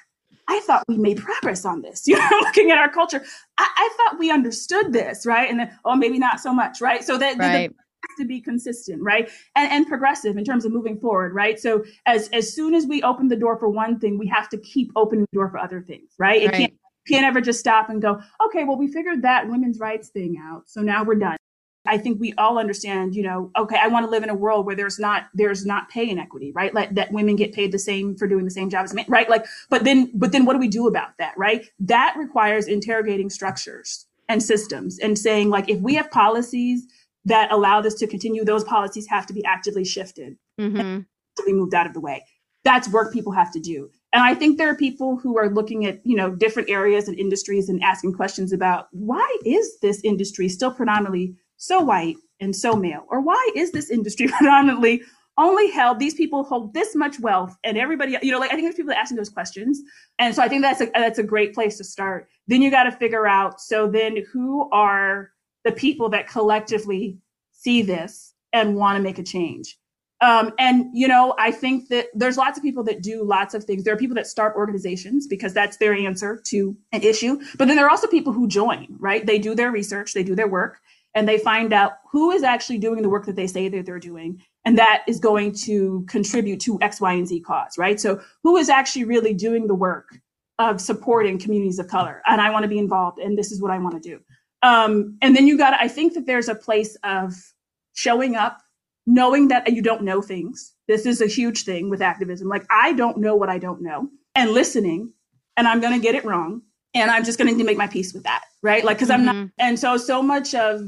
I 0.48 0.58
thought 0.66 0.82
we 0.88 0.96
made 0.96 1.18
progress 1.18 1.64
on 1.64 1.82
this. 1.82 1.98
You 2.08 2.18
know, 2.18 2.28
looking 2.40 2.72
at 2.72 2.78
our 2.78 2.88
culture, 2.88 3.22
I, 3.58 3.68
I, 3.82 3.88
thought 3.96 4.18
we 4.18 4.32
understood 4.32 4.92
this, 4.92 5.26
right? 5.26 5.48
And 5.48 5.60
then, 5.60 5.70
oh, 5.84 5.94
maybe 5.94 6.18
not 6.18 6.40
so 6.40 6.52
much, 6.52 6.80
right? 6.80 7.04
So 7.04 7.16
that 7.18 7.38
right. 7.38 7.68
the, 7.68 7.74
has 7.74 8.16
to 8.18 8.24
be 8.26 8.40
consistent, 8.40 9.00
right? 9.00 9.30
And 9.54 9.70
and 9.70 9.86
progressive 9.86 10.36
in 10.36 10.44
terms 10.44 10.64
of 10.64 10.72
moving 10.72 10.98
forward, 10.98 11.34
right? 11.34 11.58
So 11.60 11.84
as 12.06 12.28
as 12.40 12.52
soon 12.52 12.74
as 12.74 12.84
we 12.86 13.02
open 13.02 13.28
the 13.28 13.40
door 13.44 13.56
for 13.58 13.68
one 13.68 14.00
thing, 14.00 14.18
we 14.18 14.26
have 14.26 14.48
to 14.50 14.58
keep 14.58 14.90
opening 14.96 15.26
the 15.30 15.36
door 15.38 15.48
for 15.50 15.58
other 15.58 15.80
things, 15.82 16.10
right? 16.18 16.42
It 16.42 16.46
right. 16.46 16.60
can't 16.62 16.74
can't 17.06 17.24
ever 17.24 17.40
just 17.40 17.60
stop 17.60 17.88
and 17.90 18.00
go, 18.00 18.20
okay, 18.46 18.64
well, 18.64 18.76
we 18.76 18.88
figured 18.88 19.22
that 19.22 19.48
women's 19.48 19.78
rights 19.78 20.08
thing 20.08 20.40
out, 20.42 20.64
so 20.66 20.80
now 20.80 21.04
we're 21.04 21.16
done. 21.16 21.36
I 21.84 21.98
think 21.98 22.20
we 22.20 22.32
all 22.34 22.58
understand, 22.58 23.16
you 23.16 23.24
know, 23.24 23.50
okay, 23.58 23.76
I 23.76 23.88
want 23.88 24.06
to 24.06 24.10
live 24.10 24.22
in 24.22 24.30
a 24.30 24.34
world 24.34 24.66
where 24.66 24.76
there's 24.76 25.00
not 25.00 25.24
there's 25.34 25.66
not 25.66 25.88
pay 25.88 26.08
inequity, 26.08 26.52
right? 26.52 26.72
Like 26.72 26.94
that 26.94 27.10
women 27.10 27.34
get 27.34 27.52
paid 27.52 27.72
the 27.72 27.78
same 27.78 28.16
for 28.16 28.28
doing 28.28 28.44
the 28.44 28.52
same 28.52 28.70
job 28.70 28.84
as 28.84 28.94
men, 28.94 29.04
right? 29.08 29.28
Like, 29.28 29.46
but 29.68 29.82
then 29.82 30.10
but 30.14 30.30
then 30.30 30.44
what 30.44 30.52
do 30.52 30.60
we 30.60 30.68
do 30.68 30.86
about 30.86 31.18
that, 31.18 31.34
right? 31.36 31.66
That 31.80 32.14
requires 32.16 32.68
interrogating 32.68 33.30
structures 33.30 34.06
and 34.28 34.40
systems 34.42 34.98
and 35.00 35.18
saying 35.18 35.50
like 35.50 35.68
if 35.68 35.80
we 35.80 35.96
have 35.96 36.10
policies 36.10 36.86
that 37.24 37.50
allow 37.50 37.80
this 37.80 37.94
to 37.94 38.06
continue, 38.06 38.44
those 38.44 38.64
policies 38.64 39.08
have 39.08 39.26
to 39.26 39.32
be 39.32 39.44
actively 39.44 39.84
shifted, 39.84 40.36
mm-hmm. 40.60 41.00
to 41.36 41.42
be 41.44 41.52
moved 41.52 41.74
out 41.74 41.86
of 41.86 41.94
the 41.94 42.00
way. 42.00 42.24
That's 42.64 42.88
work 42.88 43.12
people 43.12 43.32
have 43.32 43.52
to 43.52 43.60
do. 43.60 43.90
And 44.12 44.22
I 44.22 44.34
think 44.34 44.58
there 44.58 44.68
are 44.68 44.76
people 44.76 45.16
who 45.16 45.38
are 45.38 45.48
looking 45.48 45.86
at, 45.86 46.04
you 46.04 46.16
know, 46.16 46.30
different 46.30 46.68
areas 46.68 47.08
and 47.08 47.18
industries 47.18 47.68
and 47.68 47.82
asking 47.82 48.12
questions 48.12 48.52
about 48.52 48.88
why 48.92 49.36
is 49.44 49.78
this 49.80 50.00
industry 50.04 50.48
still 50.48 50.70
predominantly 50.70 51.34
so 51.56 51.80
white 51.80 52.16
and 52.38 52.54
so 52.54 52.76
male? 52.76 53.06
Or 53.08 53.20
why 53.20 53.50
is 53.56 53.72
this 53.72 53.90
industry 53.90 54.28
predominantly 54.38 55.02
only 55.38 55.70
held 55.70 55.98
these 55.98 56.12
people 56.12 56.44
hold 56.44 56.74
this 56.74 56.94
much 56.94 57.18
wealth 57.18 57.56
and 57.64 57.78
everybody 57.78 58.18
you 58.20 58.30
know 58.30 58.38
like 58.38 58.52
i 58.52 58.54
think 58.54 58.66
there's 58.66 58.74
people 58.74 58.92
asking 58.92 59.16
those 59.16 59.30
questions. 59.30 59.80
And 60.18 60.34
so 60.34 60.42
i 60.42 60.48
think 60.48 60.62
that's 60.62 60.82
a 60.82 60.90
that's 60.94 61.18
a 61.18 61.22
great 61.22 61.54
place 61.54 61.78
to 61.78 61.84
start. 61.84 62.28
Then 62.48 62.60
you 62.60 62.70
got 62.70 62.84
to 62.84 62.92
figure 62.92 63.26
out 63.26 63.60
so 63.60 63.88
then 63.88 64.18
who 64.30 64.68
are 64.72 65.30
the 65.64 65.72
people 65.72 66.10
that 66.10 66.28
collectively 66.28 67.18
see 67.52 67.80
this 67.80 68.34
and 68.52 68.76
want 68.76 68.96
to 68.98 69.02
make 69.02 69.18
a 69.18 69.22
change 69.22 69.78
um, 70.22 70.52
and 70.58 70.86
you 70.94 71.08
know 71.08 71.34
i 71.38 71.50
think 71.50 71.88
that 71.88 72.06
there's 72.14 72.36
lots 72.38 72.56
of 72.56 72.62
people 72.62 72.84
that 72.84 73.02
do 73.02 73.24
lots 73.24 73.54
of 73.54 73.64
things. 73.64 73.84
There 73.84 73.94
are 73.94 73.98
people 73.98 74.14
that 74.16 74.26
start 74.26 74.56
organizations 74.56 75.26
because 75.26 75.52
that's 75.52 75.76
their 75.76 75.94
answer 75.94 76.40
to 76.46 76.76
an 76.92 77.02
issue. 77.02 77.40
But 77.58 77.68
then 77.68 77.76
there 77.76 77.86
are 77.86 77.90
also 77.90 78.06
people 78.06 78.32
who 78.32 78.48
join 78.48 78.86
right? 78.98 79.24
They 79.26 79.38
do 79.38 79.54
their 79.54 79.70
research 79.70 80.14
they 80.14 80.22
do 80.22 80.34
their 80.34 80.48
work 80.48 80.80
and 81.14 81.28
they 81.28 81.38
find 81.38 81.72
out 81.72 81.92
who 82.10 82.30
is 82.30 82.42
actually 82.42 82.78
doing 82.78 83.02
the 83.02 83.08
work 83.08 83.26
that 83.26 83.36
they 83.36 83.46
say 83.46 83.68
that 83.68 83.84
they're 83.86 83.98
doing 83.98 84.40
and 84.64 84.78
that 84.78 85.02
is 85.06 85.18
going 85.20 85.54
to 85.66 86.04
contribute 86.08 86.60
to 86.60 86.78
x 86.80 87.00
y 87.00 87.12
and 87.12 87.28
z 87.28 87.40
cause 87.40 87.76
right? 87.78 88.00
So 88.00 88.20
who 88.42 88.56
is 88.56 88.68
actually 88.68 89.04
really 89.04 89.34
doing 89.34 89.66
the 89.66 89.74
work 89.74 90.18
of 90.58 90.80
supporting 90.80 91.38
communities 91.38 91.78
of 91.78 91.88
color? 91.88 92.22
And 92.26 92.40
i 92.40 92.50
want 92.50 92.62
to 92.64 92.68
be 92.68 92.78
involved 92.78 93.18
and 93.18 93.36
this 93.36 93.52
is 93.52 93.60
what 93.60 93.70
i 93.70 93.78
want 93.78 94.02
to 94.02 94.08
do. 94.08 94.20
Um, 94.62 95.18
and 95.22 95.34
then 95.34 95.46
you 95.46 95.58
got 95.58 95.74
i 95.74 95.88
think 95.88 96.14
that 96.14 96.26
there's 96.26 96.48
a 96.48 96.54
place 96.54 96.96
of 97.02 97.34
showing 97.94 98.36
up 98.36 98.61
knowing 99.06 99.48
that 99.48 99.72
you 99.72 99.82
don't 99.82 100.02
know 100.02 100.22
things. 100.22 100.74
This 100.88 101.06
is 101.06 101.20
a 101.20 101.26
huge 101.26 101.64
thing 101.64 101.90
with 101.90 102.02
activism. 102.02 102.48
Like 102.48 102.66
i 102.70 102.92
don't 102.92 103.18
know 103.18 103.36
what 103.36 103.48
i 103.48 103.58
don't 103.58 103.82
know 103.82 104.08
and 104.34 104.50
listening 104.50 105.12
and 105.56 105.68
i'm 105.68 105.80
going 105.80 105.92
to 105.92 106.02
get 106.02 106.14
it 106.14 106.24
wrong 106.24 106.62
and 106.94 107.10
i'm 107.10 107.24
just 107.24 107.38
going 107.38 107.56
to 107.56 107.64
make 107.64 107.78
my 107.78 107.86
peace 107.86 108.12
with 108.12 108.24
that 108.24 108.44
right? 108.62 108.84
Like 108.84 108.98
because 108.98 109.08
mm-hmm. 109.08 109.28
i'm 109.28 109.36
not 109.42 109.48
and 109.58 109.78
so 109.78 109.96
so 109.96 110.22
much 110.22 110.54
of 110.54 110.80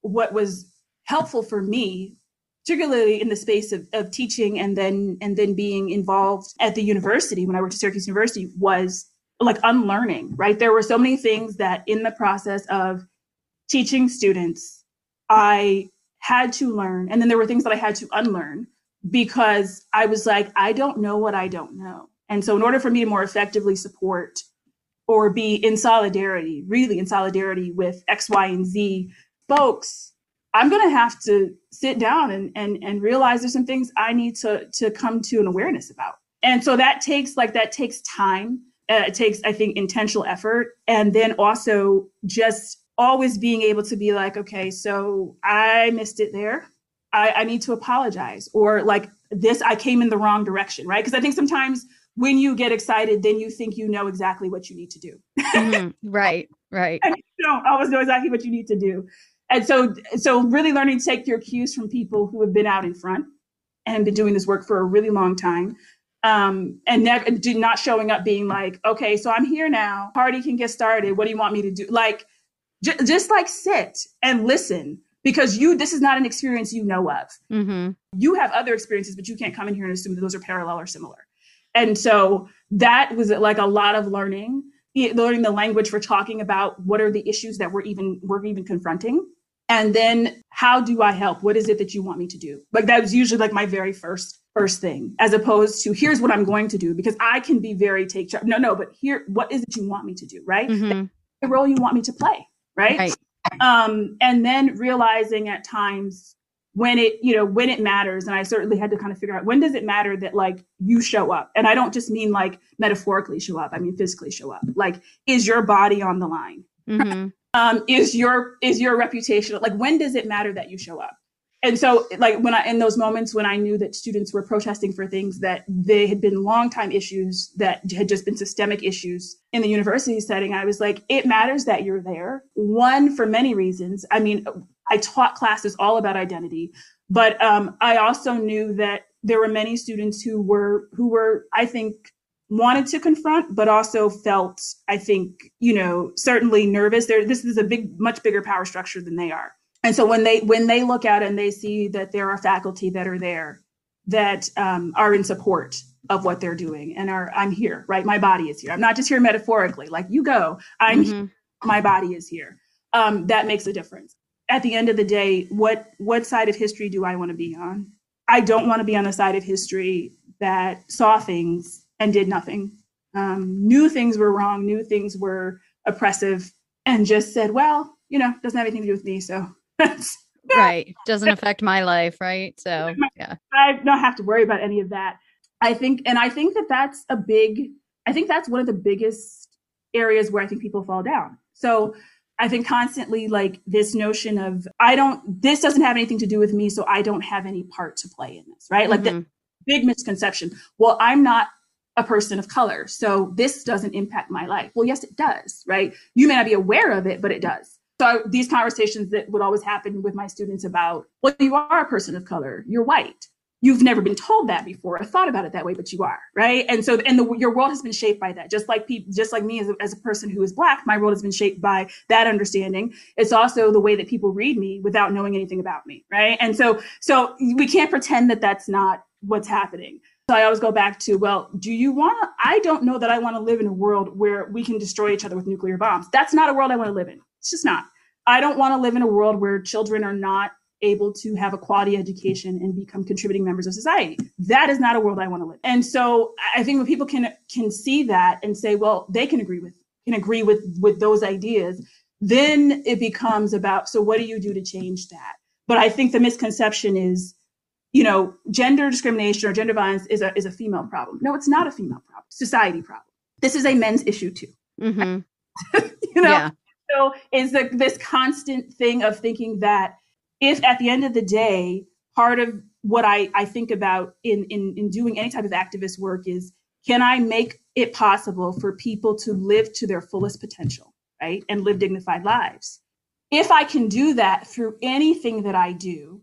what 0.00 0.32
was 0.32 0.70
helpful 1.04 1.42
for 1.42 1.62
me 1.62 2.16
particularly 2.64 3.20
in 3.20 3.28
the 3.28 3.36
space 3.36 3.72
of, 3.72 3.86
of 3.92 4.10
teaching 4.10 4.58
and 4.58 4.76
then 4.76 5.18
and 5.20 5.36
then 5.36 5.54
being 5.54 5.90
involved 5.90 6.52
at 6.60 6.74
the 6.74 6.82
university 6.82 7.46
when 7.46 7.56
i 7.56 7.60
worked 7.60 7.74
at 7.74 7.80
syracuse 7.80 8.06
university 8.06 8.50
was 8.58 9.06
like 9.40 9.58
unlearning 9.64 10.34
right? 10.36 10.60
There 10.60 10.72
were 10.72 10.82
so 10.82 10.96
many 10.96 11.16
things 11.16 11.56
that 11.56 11.82
in 11.88 12.04
the 12.04 12.12
process 12.12 12.64
of 12.66 13.04
teaching 13.68 14.08
students 14.08 14.84
i 15.28 15.88
had 16.22 16.52
to 16.52 16.74
learn 16.74 17.10
and 17.10 17.20
then 17.20 17.28
there 17.28 17.38
were 17.38 17.46
things 17.46 17.64
that 17.64 17.72
i 17.72 17.76
had 17.76 17.94
to 17.94 18.08
unlearn 18.12 18.66
because 19.10 19.86
i 19.92 20.06
was 20.06 20.26
like 20.26 20.50
i 20.56 20.72
don't 20.72 20.98
know 20.98 21.16
what 21.18 21.34
i 21.34 21.46
don't 21.46 21.76
know 21.76 22.08
and 22.28 22.44
so 22.44 22.56
in 22.56 22.62
order 22.62 22.80
for 22.80 22.90
me 22.90 23.00
to 23.00 23.06
more 23.06 23.22
effectively 23.22 23.76
support 23.76 24.38
or 25.06 25.30
be 25.30 25.54
in 25.56 25.76
solidarity 25.76 26.64
really 26.68 26.98
in 26.98 27.06
solidarity 27.06 27.72
with 27.72 28.02
x 28.08 28.28
y 28.30 28.46
and 28.46 28.66
z 28.66 29.10
folks, 29.56 30.12
I'm 30.54 30.68
going 30.68 30.82
to 30.82 30.90
have 30.90 31.20
to 31.22 31.54
sit 31.70 31.98
down 31.98 32.30
and, 32.30 32.52
and, 32.54 32.78
and 32.82 33.02
realize 33.02 33.40
there's 33.40 33.52
some 33.52 33.66
things 33.66 33.90
I 33.96 34.12
need 34.12 34.36
to, 34.36 34.66
to 34.74 34.90
come 34.90 35.20
to 35.22 35.40
an 35.40 35.46
awareness 35.46 35.90
about. 35.90 36.14
And 36.42 36.62
so 36.62 36.76
that 36.76 37.00
takes 37.00 37.36
like, 37.36 37.54
that 37.54 37.72
takes 37.72 38.00
time. 38.02 38.60
Uh, 38.88 39.04
it 39.06 39.14
takes, 39.14 39.40
I 39.44 39.52
think, 39.52 39.76
intentional 39.76 40.24
effort. 40.26 40.76
And 40.86 41.14
then 41.14 41.32
also 41.38 42.08
just 42.26 42.81
always 43.02 43.38
being 43.38 43.62
able 43.62 43.82
to 43.84 43.96
be 43.96 44.12
like, 44.12 44.36
okay, 44.36 44.70
so 44.70 45.36
I 45.44 45.90
missed 45.90 46.20
it 46.20 46.32
there. 46.32 46.68
I, 47.12 47.30
I 47.30 47.44
need 47.44 47.62
to 47.62 47.72
apologize. 47.72 48.48
Or 48.54 48.82
like 48.82 49.10
this, 49.30 49.60
I 49.62 49.76
came 49.76 50.02
in 50.02 50.08
the 50.08 50.18
wrong 50.18 50.44
direction, 50.44 50.86
right? 50.86 51.04
Because 51.04 51.16
I 51.16 51.20
think 51.20 51.34
sometimes 51.34 51.84
when 52.14 52.38
you 52.38 52.54
get 52.54 52.72
excited, 52.72 53.22
then 53.22 53.38
you 53.38 53.50
think 53.50 53.76
you 53.76 53.88
know 53.88 54.06
exactly 54.06 54.48
what 54.48 54.70
you 54.70 54.76
need 54.76 54.90
to 54.90 54.98
do. 54.98 55.18
mm-hmm. 55.38 55.88
Right, 56.02 56.48
right. 56.70 57.00
And 57.02 57.16
you 57.16 57.44
don't 57.44 57.66
always 57.66 57.88
know 57.88 58.00
exactly 58.00 58.30
what 58.30 58.44
you 58.44 58.50
need 58.50 58.66
to 58.68 58.78
do 58.78 59.06
and 59.52 59.66
so 59.66 59.94
so 60.16 60.42
really 60.48 60.72
learning 60.72 60.98
to 60.98 61.04
take 61.04 61.26
your 61.26 61.38
cues 61.38 61.74
from 61.74 61.88
people 61.88 62.26
who 62.26 62.40
have 62.40 62.52
been 62.52 62.66
out 62.66 62.84
in 62.84 62.94
front 62.94 63.26
and 63.86 64.04
been 64.04 64.14
doing 64.14 64.34
this 64.34 64.46
work 64.46 64.66
for 64.66 64.78
a 64.78 64.84
really 64.84 65.10
long 65.10 65.36
time 65.36 65.76
um, 66.24 66.80
and 66.86 67.02
never 67.04 67.30
do 67.30 67.58
not 67.58 67.78
showing 67.78 68.10
up 68.10 68.24
being 68.24 68.48
like 68.48 68.80
okay 68.84 69.16
so 69.16 69.30
i'm 69.30 69.44
here 69.44 69.68
now 69.68 70.10
party 70.14 70.42
can 70.42 70.56
get 70.56 70.70
started 70.70 71.16
what 71.16 71.24
do 71.24 71.30
you 71.30 71.38
want 71.38 71.52
me 71.52 71.62
to 71.62 71.70
do 71.70 71.86
like 71.90 72.26
j- 72.82 72.96
just 73.04 73.30
like 73.30 73.48
sit 73.48 73.98
and 74.22 74.46
listen 74.46 74.98
because 75.22 75.56
you 75.56 75.76
this 75.76 75.92
is 75.92 76.00
not 76.00 76.16
an 76.16 76.26
experience 76.26 76.72
you 76.72 76.84
know 76.84 77.10
of. 77.10 77.28
Mm-hmm. 77.50 77.90
you 78.16 78.34
have 78.34 78.50
other 78.52 78.74
experiences 78.74 79.16
but 79.16 79.28
you 79.28 79.36
can't 79.36 79.54
come 79.54 79.68
in 79.68 79.74
here 79.74 79.84
and 79.84 79.92
assume 79.92 80.14
that 80.14 80.20
those 80.20 80.34
are 80.34 80.40
parallel 80.40 80.78
or 80.78 80.86
similar. 80.86 81.26
And 81.74 81.96
so 81.96 82.48
that 82.72 83.16
was 83.16 83.30
like 83.30 83.58
a 83.58 83.66
lot 83.66 83.94
of 83.94 84.06
learning 84.06 84.62
learning 84.94 85.40
the 85.40 85.50
language 85.50 85.88
for 85.88 85.98
talking 85.98 86.42
about 86.42 86.78
what 86.84 87.00
are 87.00 87.10
the 87.10 87.26
issues 87.26 87.56
that 87.58 87.72
we're 87.72 87.82
even 87.82 88.20
we're 88.22 88.44
even 88.44 88.64
confronting. 88.64 89.26
And 89.68 89.94
then 89.94 90.42
how 90.50 90.80
do 90.80 91.00
i 91.00 91.12
help? 91.12 91.42
What 91.42 91.56
is 91.56 91.68
it 91.68 91.78
that 91.78 91.94
you 91.94 92.02
want 92.02 92.18
me 92.18 92.26
to 92.26 92.36
do? 92.36 92.60
Like 92.72 92.86
that 92.86 93.00
was 93.00 93.14
usually 93.14 93.38
like 93.38 93.52
my 93.52 93.64
very 93.64 93.92
first 93.92 94.42
first 94.54 94.80
thing 94.80 95.14
as 95.18 95.32
opposed 95.32 95.82
to 95.82 95.92
here's 95.92 96.20
what 96.20 96.30
i'm 96.30 96.44
going 96.44 96.68
to 96.68 96.76
do 96.76 96.94
because 96.94 97.16
i 97.20 97.40
can 97.40 97.58
be 97.58 97.72
very 97.72 98.06
take 98.06 98.28
charge 98.28 98.44
no 98.44 98.58
no 98.58 98.74
but 98.74 98.88
here 98.92 99.24
what 99.28 99.50
is 99.50 99.62
it 99.62 99.76
you 99.76 99.88
want 99.88 100.04
me 100.04 100.14
to 100.14 100.26
do 100.26 100.42
right? 100.46 100.68
Mm-hmm. 100.68 101.06
the 101.40 101.48
role 101.48 101.66
you 101.66 101.76
want 101.76 101.94
me 101.94 102.02
to 102.02 102.12
play 102.12 102.46
right? 102.76 102.98
right. 102.98 103.14
Um 103.60 104.16
and 104.20 104.44
then 104.44 104.76
realizing 104.76 105.48
at 105.48 105.64
times 105.64 106.36
when 106.74 106.98
it 106.98 107.18
you 107.22 107.34
know 107.34 107.44
when 107.44 107.68
it 107.68 107.80
matters 107.80 108.26
and 108.26 108.34
i 108.34 108.42
certainly 108.42 108.78
had 108.78 108.90
to 108.90 108.96
kind 108.96 109.12
of 109.12 109.18
figure 109.18 109.36
out 109.36 109.44
when 109.44 109.60
does 109.60 109.74
it 109.74 109.84
matter 109.84 110.16
that 110.16 110.34
like 110.34 110.64
you 110.78 111.00
show 111.00 111.32
up? 111.32 111.50
And 111.54 111.66
i 111.66 111.74
don't 111.74 111.92
just 111.92 112.10
mean 112.10 112.32
like 112.32 112.58
metaphorically 112.78 113.40
show 113.40 113.58
up 113.58 113.70
i 113.74 113.78
mean 113.78 113.96
physically 113.96 114.30
show 114.30 114.52
up. 114.52 114.62
Like 114.74 115.02
is 115.26 115.46
your 115.46 115.62
body 115.62 116.02
on 116.02 116.18
the 116.18 116.28
line? 116.28 116.64
Mm-hmm. 116.88 117.28
Um, 117.54 117.84
is 117.86 118.14
your 118.14 118.56
is 118.62 118.80
your 118.80 118.96
reputation 118.96 119.58
like 119.60 119.74
when 119.74 119.98
does 119.98 120.14
it 120.14 120.26
matter 120.26 120.52
that 120.54 120.70
you 120.70 120.78
show 120.78 121.00
up 121.00 121.16
and 121.62 121.78
so 121.78 122.06
like 122.18 122.38
when 122.40 122.54
i 122.54 122.64
in 122.64 122.78
those 122.78 122.96
moments 122.96 123.34
when 123.34 123.46
i 123.46 123.56
knew 123.56 123.78
that 123.78 123.94
students 123.94 124.32
were 124.32 124.42
protesting 124.42 124.92
for 124.92 125.06
things 125.06 125.40
that 125.40 125.64
they 125.68 126.06
had 126.06 126.20
been 126.20 126.42
long 126.42 126.70
time 126.70 126.92
issues 126.92 127.52
that 127.56 127.80
had 127.92 128.08
just 128.08 128.24
been 128.24 128.36
systemic 128.36 128.82
issues 128.82 129.36
in 129.52 129.62
the 129.62 129.68
university 129.68 130.20
setting 130.20 130.54
i 130.54 130.64
was 130.64 130.80
like 130.80 131.02
it 131.08 131.26
matters 131.26 131.64
that 131.64 131.84
you're 131.84 132.02
there 132.02 132.44
one 132.54 133.14
for 133.14 133.26
many 133.26 133.54
reasons 133.54 134.04
i 134.10 134.18
mean 134.18 134.44
i 134.88 134.96
taught 134.98 135.34
classes 135.34 135.76
all 135.78 135.96
about 135.96 136.16
identity 136.16 136.72
but 137.10 137.42
um, 137.42 137.76
i 137.80 137.96
also 137.96 138.34
knew 138.34 138.74
that 138.74 139.02
there 139.22 139.38
were 139.38 139.48
many 139.48 139.76
students 139.76 140.20
who 140.22 140.40
were 140.40 140.88
who 140.92 141.08
were 141.08 141.46
i 141.54 141.64
think 141.64 142.12
wanted 142.52 142.86
to 142.86 143.00
confront, 143.00 143.54
but 143.54 143.66
also 143.66 144.10
felt, 144.10 144.60
I 144.86 144.98
think, 144.98 145.50
you 145.58 145.72
know, 145.72 146.12
certainly 146.16 146.66
nervous. 146.66 147.06
There, 147.06 147.24
this 147.24 147.46
is 147.46 147.56
a 147.56 147.64
big, 147.64 147.98
much 147.98 148.22
bigger 148.22 148.42
power 148.42 148.66
structure 148.66 149.00
than 149.00 149.16
they 149.16 149.32
are. 149.32 149.52
And 149.84 149.94
so 149.96 150.06
when 150.06 150.24
they 150.24 150.40
when 150.40 150.66
they 150.66 150.84
look 150.84 151.04
at 151.04 151.22
it 151.22 151.28
and 151.28 151.38
they 151.38 151.50
see 151.50 151.88
that 151.88 152.12
there 152.12 152.30
are 152.30 152.38
faculty 152.38 152.90
that 152.90 153.08
are 153.08 153.18
there 153.18 153.60
that 154.06 154.48
um, 154.56 154.92
are 154.96 155.14
in 155.14 155.24
support 155.24 155.80
of 156.10 156.24
what 156.24 156.40
they're 156.40 156.54
doing 156.54 156.96
and 156.96 157.10
are 157.10 157.32
I'm 157.34 157.50
here, 157.50 157.84
right? 157.88 158.04
My 158.04 158.18
body 158.18 158.48
is 158.50 158.60
here. 158.60 158.72
I'm 158.72 158.80
not 158.80 158.96
just 158.96 159.08
here 159.08 159.20
metaphorically, 159.20 159.86
like 159.86 160.06
you 160.08 160.22
go. 160.22 160.58
I'm 160.80 161.04
mm-hmm. 161.04 161.26
my 161.66 161.80
body 161.80 162.14
is 162.14 162.28
here. 162.28 162.58
Um, 162.92 163.26
that 163.26 163.46
makes 163.46 163.66
a 163.66 163.72
difference. 163.72 164.16
At 164.48 164.62
the 164.62 164.74
end 164.74 164.88
of 164.88 164.96
the 164.96 165.04
day, 165.04 165.44
what 165.44 165.90
what 165.98 166.26
side 166.26 166.48
of 166.48 166.56
history 166.56 166.88
do 166.88 167.04
I 167.04 167.16
want 167.16 167.30
to 167.30 167.36
be 167.36 167.56
on? 167.56 167.86
I 168.28 168.40
don't 168.40 168.68
want 168.68 168.80
to 168.80 168.84
be 168.84 168.96
on 168.96 169.04
the 169.04 169.12
side 169.12 169.34
of 169.34 169.42
history 169.42 170.12
that 170.40 170.90
saw 170.90 171.18
things 171.18 171.86
and 171.98 172.12
did 172.12 172.28
nothing, 172.28 172.72
um, 173.14 173.66
knew 173.66 173.88
things 173.88 174.18
were 174.18 174.32
wrong, 174.32 174.66
knew 174.66 174.84
things 174.84 175.16
were 175.16 175.60
oppressive, 175.86 176.52
and 176.86 177.06
just 177.06 177.32
said, 177.32 177.50
"Well, 177.50 177.96
you 178.08 178.18
know, 178.18 178.34
doesn't 178.42 178.58
have 178.58 178.66
anything 178.66 178.82
to 178.82 178.88
do 178.88 178.92
with 178.92 179.04
me." 179.04 179.20
So 179.20 179.48
right, 180.56 180.94
doesn't 181.06 181.28
affect 181.28 181.62
my 181.62 181.82
life, 181.84 182.20
right? 182.20 182.58
So 182.60 182.94
yeah, 183.16 183.36
I 183.52 183.74
don't 183.84 183.98
have 183.98 184.16
to 184.16 184.22
worry 184.22 184.42
about 184.42 184.60
any 184.60 184.80
of 184.80 184.90
that. 184.90 185.18
I 185.60 185.74
think, 185.74 186.02
and 186.06 186.18
I 186.18 186.28
think 186.28 186.54
that 186.54 186.66
that's 186.68 187.04
a 187.08 187.16
big. 187.16 187.70
I 188.06 188.12
think 188.12 188.26
that's 188.28 188.48
one 188.48 188.60
of 188.60 188.66
the 188.66 188.72
biggest 188.72 189.48
areas 189.94 190.30
where 190.30 190.42
I 190.42 190.46
think 190.46 190.60
people 190.60 190.82
fall 190.82 191.02
down. 191.02 191.38
So 191.52 191.94
I 192.38 192.48
think 192.48 192.66
constantly 192.66 193.28
like 193.28 193.60
this 193.66 193.94
notion 193.94 194.38
of 194.38 194.66
I 194.80 194.96
don't 194.96 195.40
this 195.40 195.60
doesn't 195.60 195.82
have 195.82 195.96
anything 195.96 196.18
to 196.18 196.26
do 196.26 196.38
with 196.38 196.52
me, 196.52 196.68
so 196.68 196.84
I 196.86 197.02
don't 197.02 197.20
have 197.20 197.46
any 197.46 197.62
part 197.62 197.96
to 197.98 198.08
play 198.08 198.36
in 198.36 198.44
this, 198.52 198.66
right? 198.70 198.90
Like 198.90 199.02
mm-hmm. 199.02 199.20
the 199.20 199.26
big 199.66 199.84
misconception. 199.84 200.50
Well, 200.78 200.96
I'm 201.00 201.22
not 201.22 201.48
a 201.96 202.02
person 202.02 202.38
of 202.38 202.48
color, 202.48 202.88
so 202.88 203.32
this 203.36 203.62
doesn't 203.64 203.94
impact 203.94 204.30
my 204.30 204.46
life. 204.46 204.72
Well, 204.74 204.86
yes, 204.86 205.04
it 205.04 205.14
does, 205.14 205.62
right? 205.66 205.94
You 206.14 206.26
may 206.26 206.34
not 206.34 206.46
be 206.46 206.54
aware 206.54 206.90
of 206.90 207.06
it, 207.06 207.20
but 207.20 207.30
it 207.30 207.42
does. 207.42 207.78
So 208.00 208.22
these 208.26 208.48
conversations 208.48 209.10
that 209.10 209.30
would 209.30 209.42
always 209.42 209.62
happen 209.62 210.02
with 210.02 210.14
my 210.14 210.26
students 210.26 210.64
about, 210.64 211.06
well, 211.22 211.34
you 211.38 211.54
are 211.54 211.80
a 211.80 211.88
person 211.88 212.16
of 212.16 212.24
color, 212.24 212.64
you're 212.66 212.82
white 212.82 213.28
you've 213.62 213.80
never 213.80 214.02
been 214.02 214.16
told 214.16 214.48
that 214.48 214.64
before 214.64 215.00
or 215.00 215.04
thought 215.04 215.28
about 215.28 215.46
it 215.46 215.52
that 215.52 215.64
way, 215.64 215.72
but 215.72 215.92
you 215.92 216.02
are, 216.02 216.18
right? 216.34 216.66
And 216.68 216.84
so, 216.84 216.98
and 217.06 217.18
the, 217.18 217.32
your 217.38 217.54
world 217.54 217.70
has 217.70 217.80
been 217.80 217.92
shaped 217.92 218.20
by 218.20 218.32
that. 218.32 218.50
Just 218.50 218.68
like 218.68 218.86
people, 218.86 219.10
just 219.14 219.32
like 219.32 219.44
me 219.44 219.60
as 219.60 219.68
a, 219.68 219.74
as 219.80 219.92
a 219.92 219.96
person 219.96 220.28
who 220.28 220.42
is 220.42 220.52
black, 220.52 220.82
my 220.84 220.98
world 220.98 221.12
has 221.12 221.22
been 221.22 221.30
shaped 221.30 221.62
by 221.62 221.88
that 222.08 222.26
understanding. 222.26 222.92
It's 223.16 223.32
also 223.32 223.72
the 223.72 223.80
way 223.80 223.94
that 223.96 224.08
people 224.08 224.30
read 224.30 224.58
me 224.58 224.80
without 224.80 225.12
knowing 225.12 225.34
anything 225.36 225.60
about 225.60 225.86
me, 225.86 226.04
right? 226.10 226.36
And 226.40 226.54
so, 226.56 226.82
so 227.00 227.36
we 227.40 227.66
can't 227.66 227.88
pretend 227.88 228.28
that 228.30 228.40
that's 228.40 228.68
not 228.68 229.04
what's 229.20 229.48
happening. 229.48 230.00
So 230.28 230.36
I 230.36 230.42
always 230.42 230.60
go 230.60 230.72
back 230.72 230.98
to, 231.00 231.16
well, 231.16 231.48
do 231.58 231.72
you 231.72 231.92
want 231.92 232.20
to? 232.22 232.28
I 232.44 232.58
don't 232.60 232.82
know 232.82 232.98
that 232.98 233.10
I 233.10 233.18
want 233.18 233.36
to 233.36 233.40
live 233.40 233.60
in 233.60 233.66
a 233.66 233.72
world 233.72 234.18
where 234.18 234.46
we 234.46 234.64
can 234.64 234.78
destroy 234.78 235.10
each 235.10 235.24
other 235.24 235.36
with 235.36 235.46
nuclear 235.46 235.76
bombs. 235.76 236.06
That's 236.12 236.34
not 236.34 236.50
a 236.50 236.54
world 236.54 236.72
I 236.72 236.76
want 236.76 236.88
to 236.88 236.94
live 236.94 237.08
in. 237.08 237.20
It's 237.42 237.50
just 237.50 237.64
not. 237.64 237.86
I 238.24 238.40
don't 238.40 238.56
want 238.56 238.72
to 238.72 238.80
live 238.80 238.94
in 238.94 239.02
a 239.02 239.06
world 239.06 239.40
where 239.40 239.60
children 239.60 240.04
are 240.04 240.12
not 240.12 240.52
able 240.80 241.12
to 241.12 241.34
have 241.34 241.52
a 241.52 241.58
quality 241.58 241.96
education 241.96 242.60
and 242.62 242.76
become 242.76 243.02
contributing 243.02 243.44
members 243.44 243.66
of 243.66 243.74
society. 243.74 244.16
That 244.38 244.70
is 244.70 244.78
not 244.78 244.94
a 244.94 245.00
world 245.00 245.18
I 245.18 245.26
want 245.26 245.42
to 245.42 245.46
live. 245.46 245.58
In. 245.64 245.70
And 245.72 245.86
so 245.86 246.34
I 246.54 246.62
think 246.62 246.78
when 246.78 246.86
people 246.86 247.06
can 247.06 247.34
can 247.52 247.72
see 247.72 248.04
that 248.04 248.38
and 248.44 248.56
say, 248.56 248.76
well, 248.76 249.06
they 249.10 249.26
can 249.26 249.40
agree 249.40 249.58
with 249.58 249.72
can 250.04 250.14
agree 250.14 250.44
with 250.44 250.60
with 250.80 251.00
those 251.00 251.24
ideas, 251.24 251.84
then 252.20 252.84
it 252.86 253.00
becomes 253.00 253.52
about 253.52 253.88
so 253.88 254.00
what 254.00 254.18
do 254.18 254.24
you 254.24 254.40
do 254.40 254.54
to 254.54 254.62
change 254.62 255.08
that? 255.08 255.34
But 255.66 255.78
I 255.78 255.88
think 255.88 256.12
the 256.12 256.20
misconception 256.20 256.96
is, 256.96 257.34
you 257.92 258.04
know, 258.04 258.34
gender 258.52 258.88
discrimination 258.88 259.48
or 259.48 259.52
gender 259.52 259.74
violence 259.74 260.06
is 260.06 260.22
a 260.22 260.32
is 260.36 260.46
a 260.46 260.52
female 260.52 260.84
problem. 260.84 261.18
No, 261.22 261.34
it's 261.34 261.48
not 261.48 261.66
a 261.66 261.72
female 261.72 262.02
problem. 262.06 262.26
Society 262.28 262.82
problem. 262.82 263.06
This 263.40 263.56
is 263.56 263.66
a 263.66 263.74
men's 263.74 264.06
issue 264.06 264.30
too. 264.30 264.52
Mm-hmm. 264.80 265.18
you 266.14 266.22
know. 266.22 266.30
Yeah. 266.30 266.50
So 266.92 267.14
is 267.32 267.52
the, 267.52 267.68
this 267.72 267.98
constant 267.98 268.72
thing 268.74 269.02
of 269.02 269.18
thinking 269.18 269.60
that 269.60 269.96
if 270.40 270.62
at 270.64 270.78
the 270.78 270.88
end 270.88 271.04
of 271.04 271.14
the 271.14 271.22
day, 271.22 271.86
part 272.14 272.38
of 272.38 272.60
what 272.82 273.04
I, 273.04 273.30
I 273.34 273.44
think 273.44 273.70
about 273.70 274.14
in, 274.24 274.44
in, 274.50 274.74
in 274.76 274.90
doing 274.90 275.18
any 275.18 275.30
type 275.30 275.44
of 275.44 275.52
activist 275.52 275.98
work 275.98 276.26
is 276.26 276.52
can 276.86 277.00
I 277.00 277.20
make 277.20 277.60
it 277.76 277.92
possible 277.92 278.52
for 278.52 278.76
people 278.76 279.16
to 279.18 279.32
live 279.32 279.72
to 279.74 279.86
their 279.86 280.00
fullest 280.00 280.40
potential, 280.40 280.92
right? 281.20 281.44
And 281.48 281.62
live 281.62 281.78
dignified 281.78 282.24
lives. 282.24 282.80
If 283.30 283.50
I 283.50 283.64
can 283.64 283.88
do 283.88 284.14
that 284.14 284.46
through 284.46 284.76
anything 284.82 285.44
that 285.44 285.54
I 285.54 285.72
do, 285.72 286.20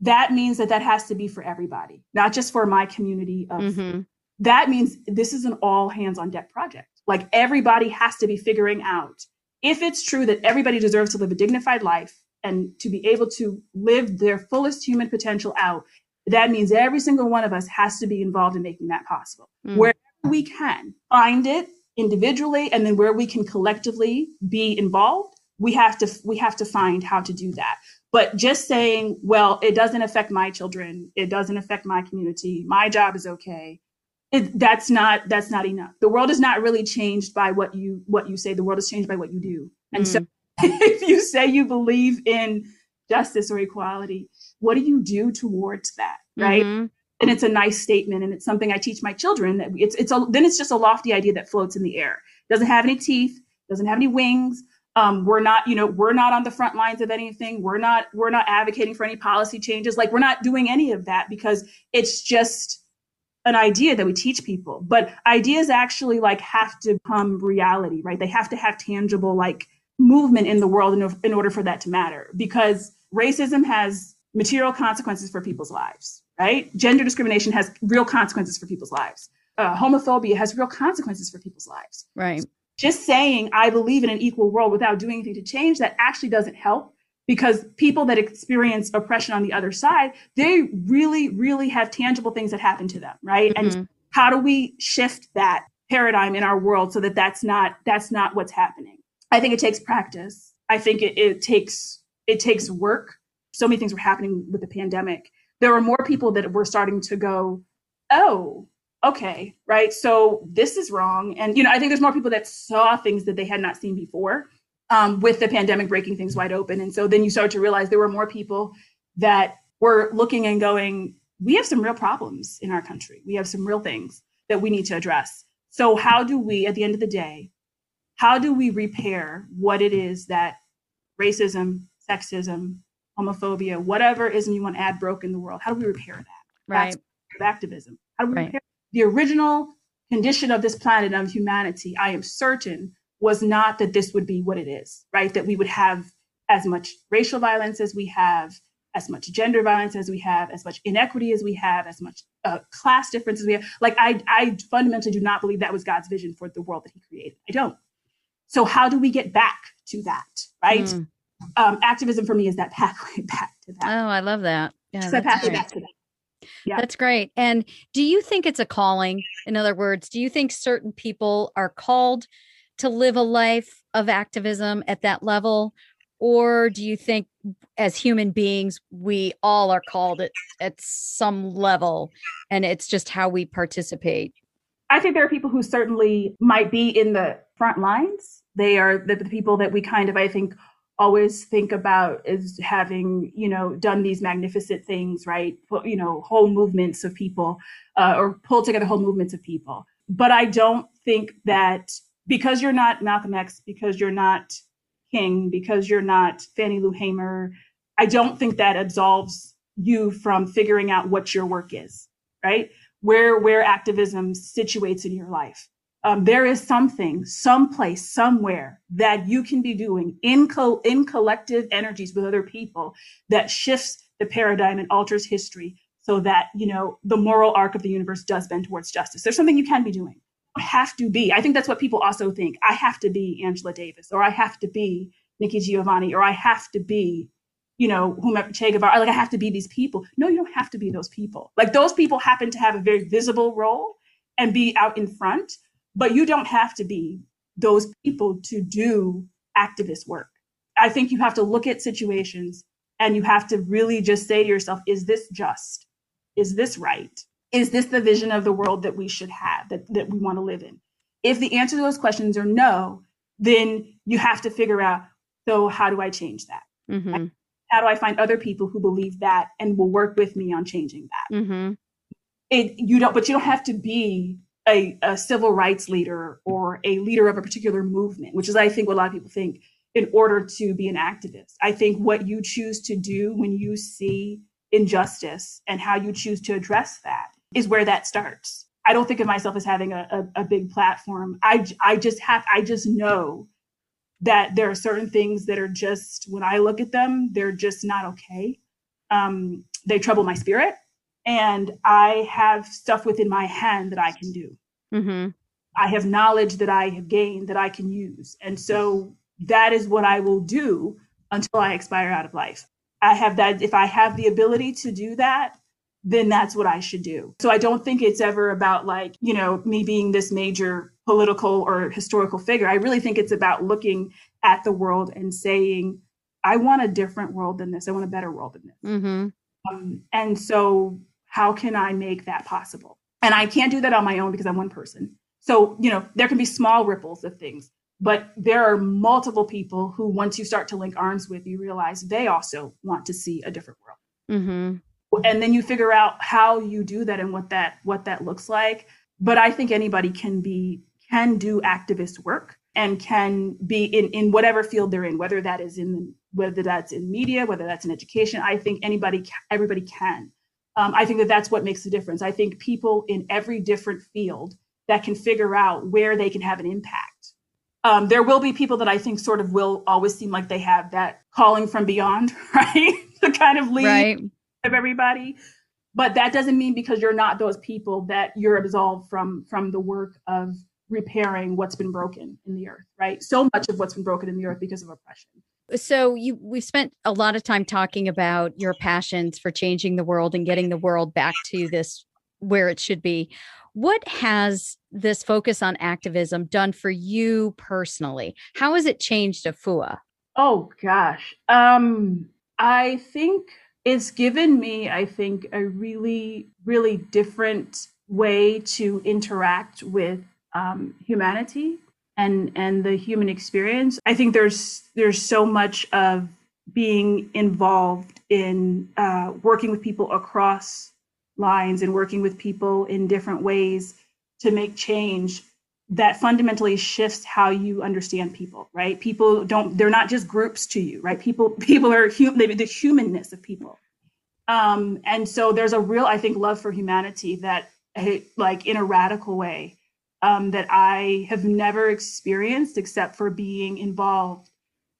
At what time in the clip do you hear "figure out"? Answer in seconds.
264.50-265.02, 345.62-346.14, 365.14-365.86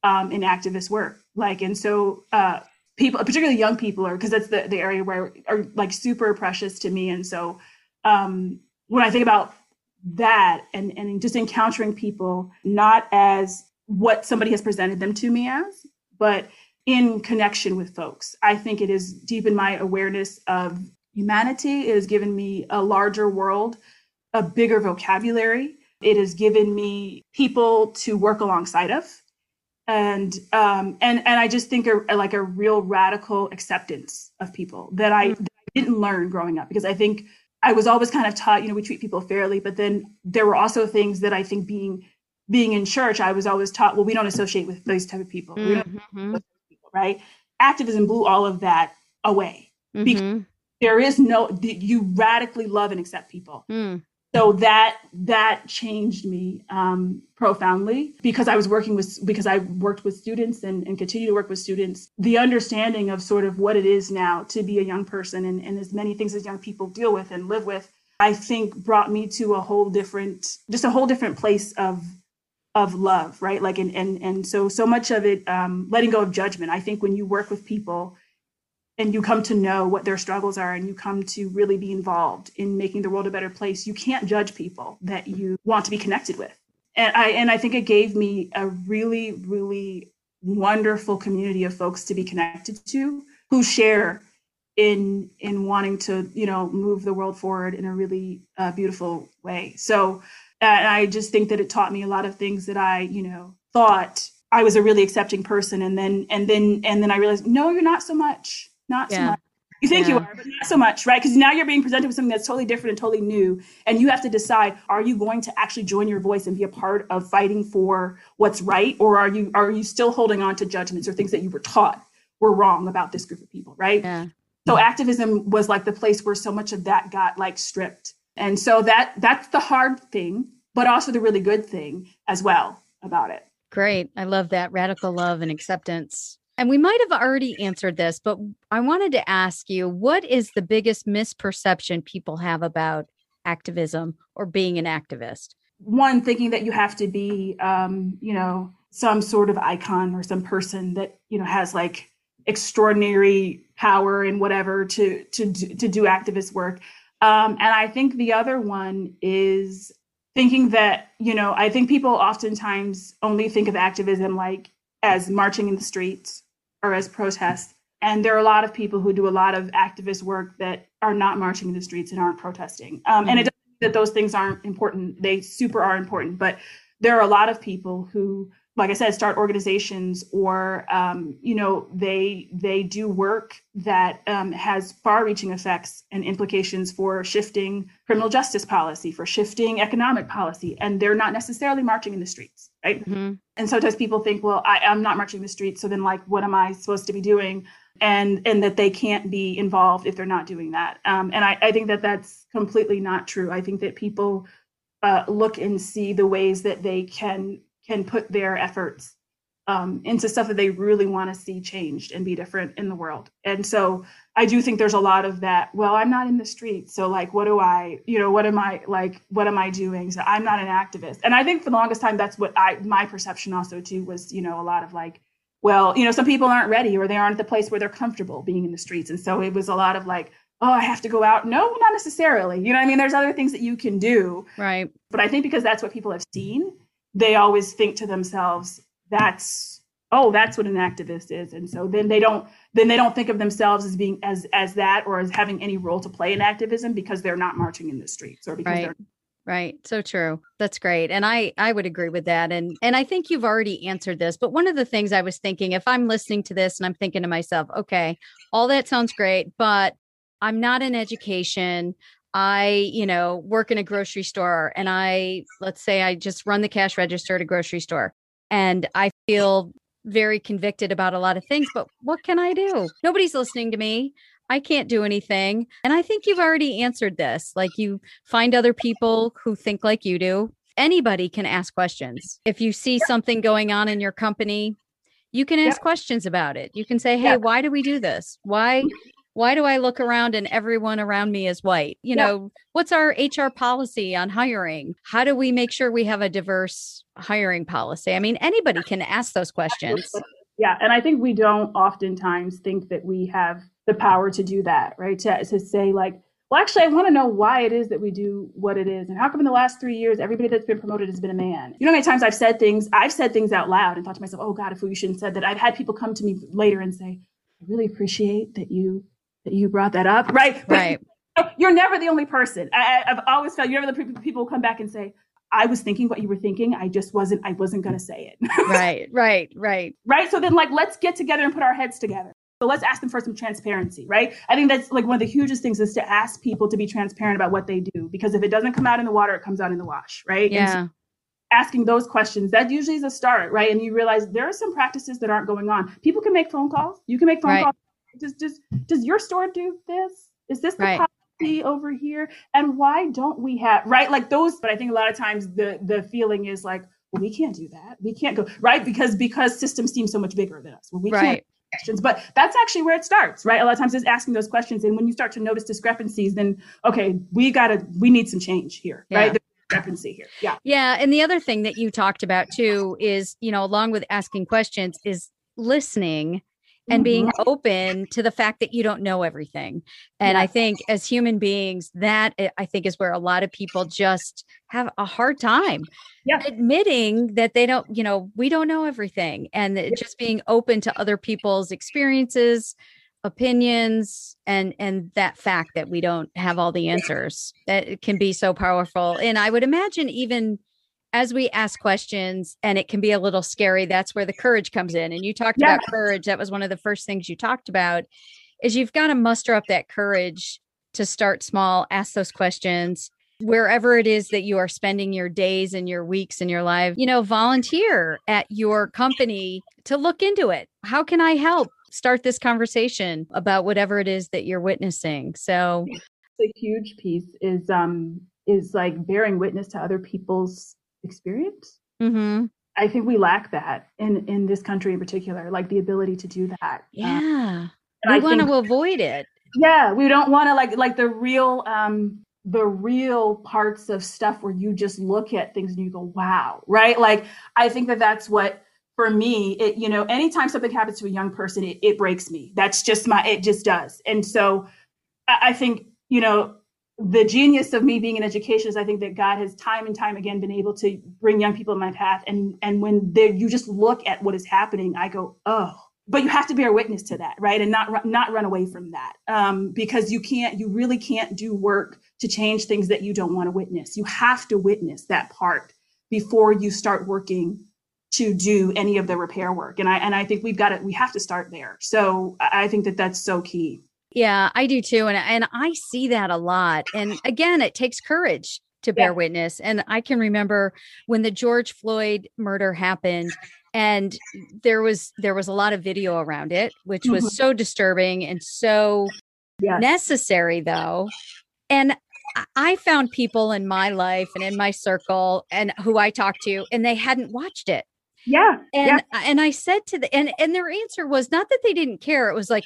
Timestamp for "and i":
31.27-31.49, 86.97-87.31, 87.31-87.57, 157.53-157.87, 201.35-201.59, 221.23-221.45, 251.11-251.55, 252.83-253.03, 264.77-265.43, 268.49-269.11, 275.83-276.01, 300.81-301.01, 399.21-399.51, 479.79-479.99, 479.99-480.25, 485.17-485.73, 489.61-490.01, 501.69-502.77, 509.25-509.51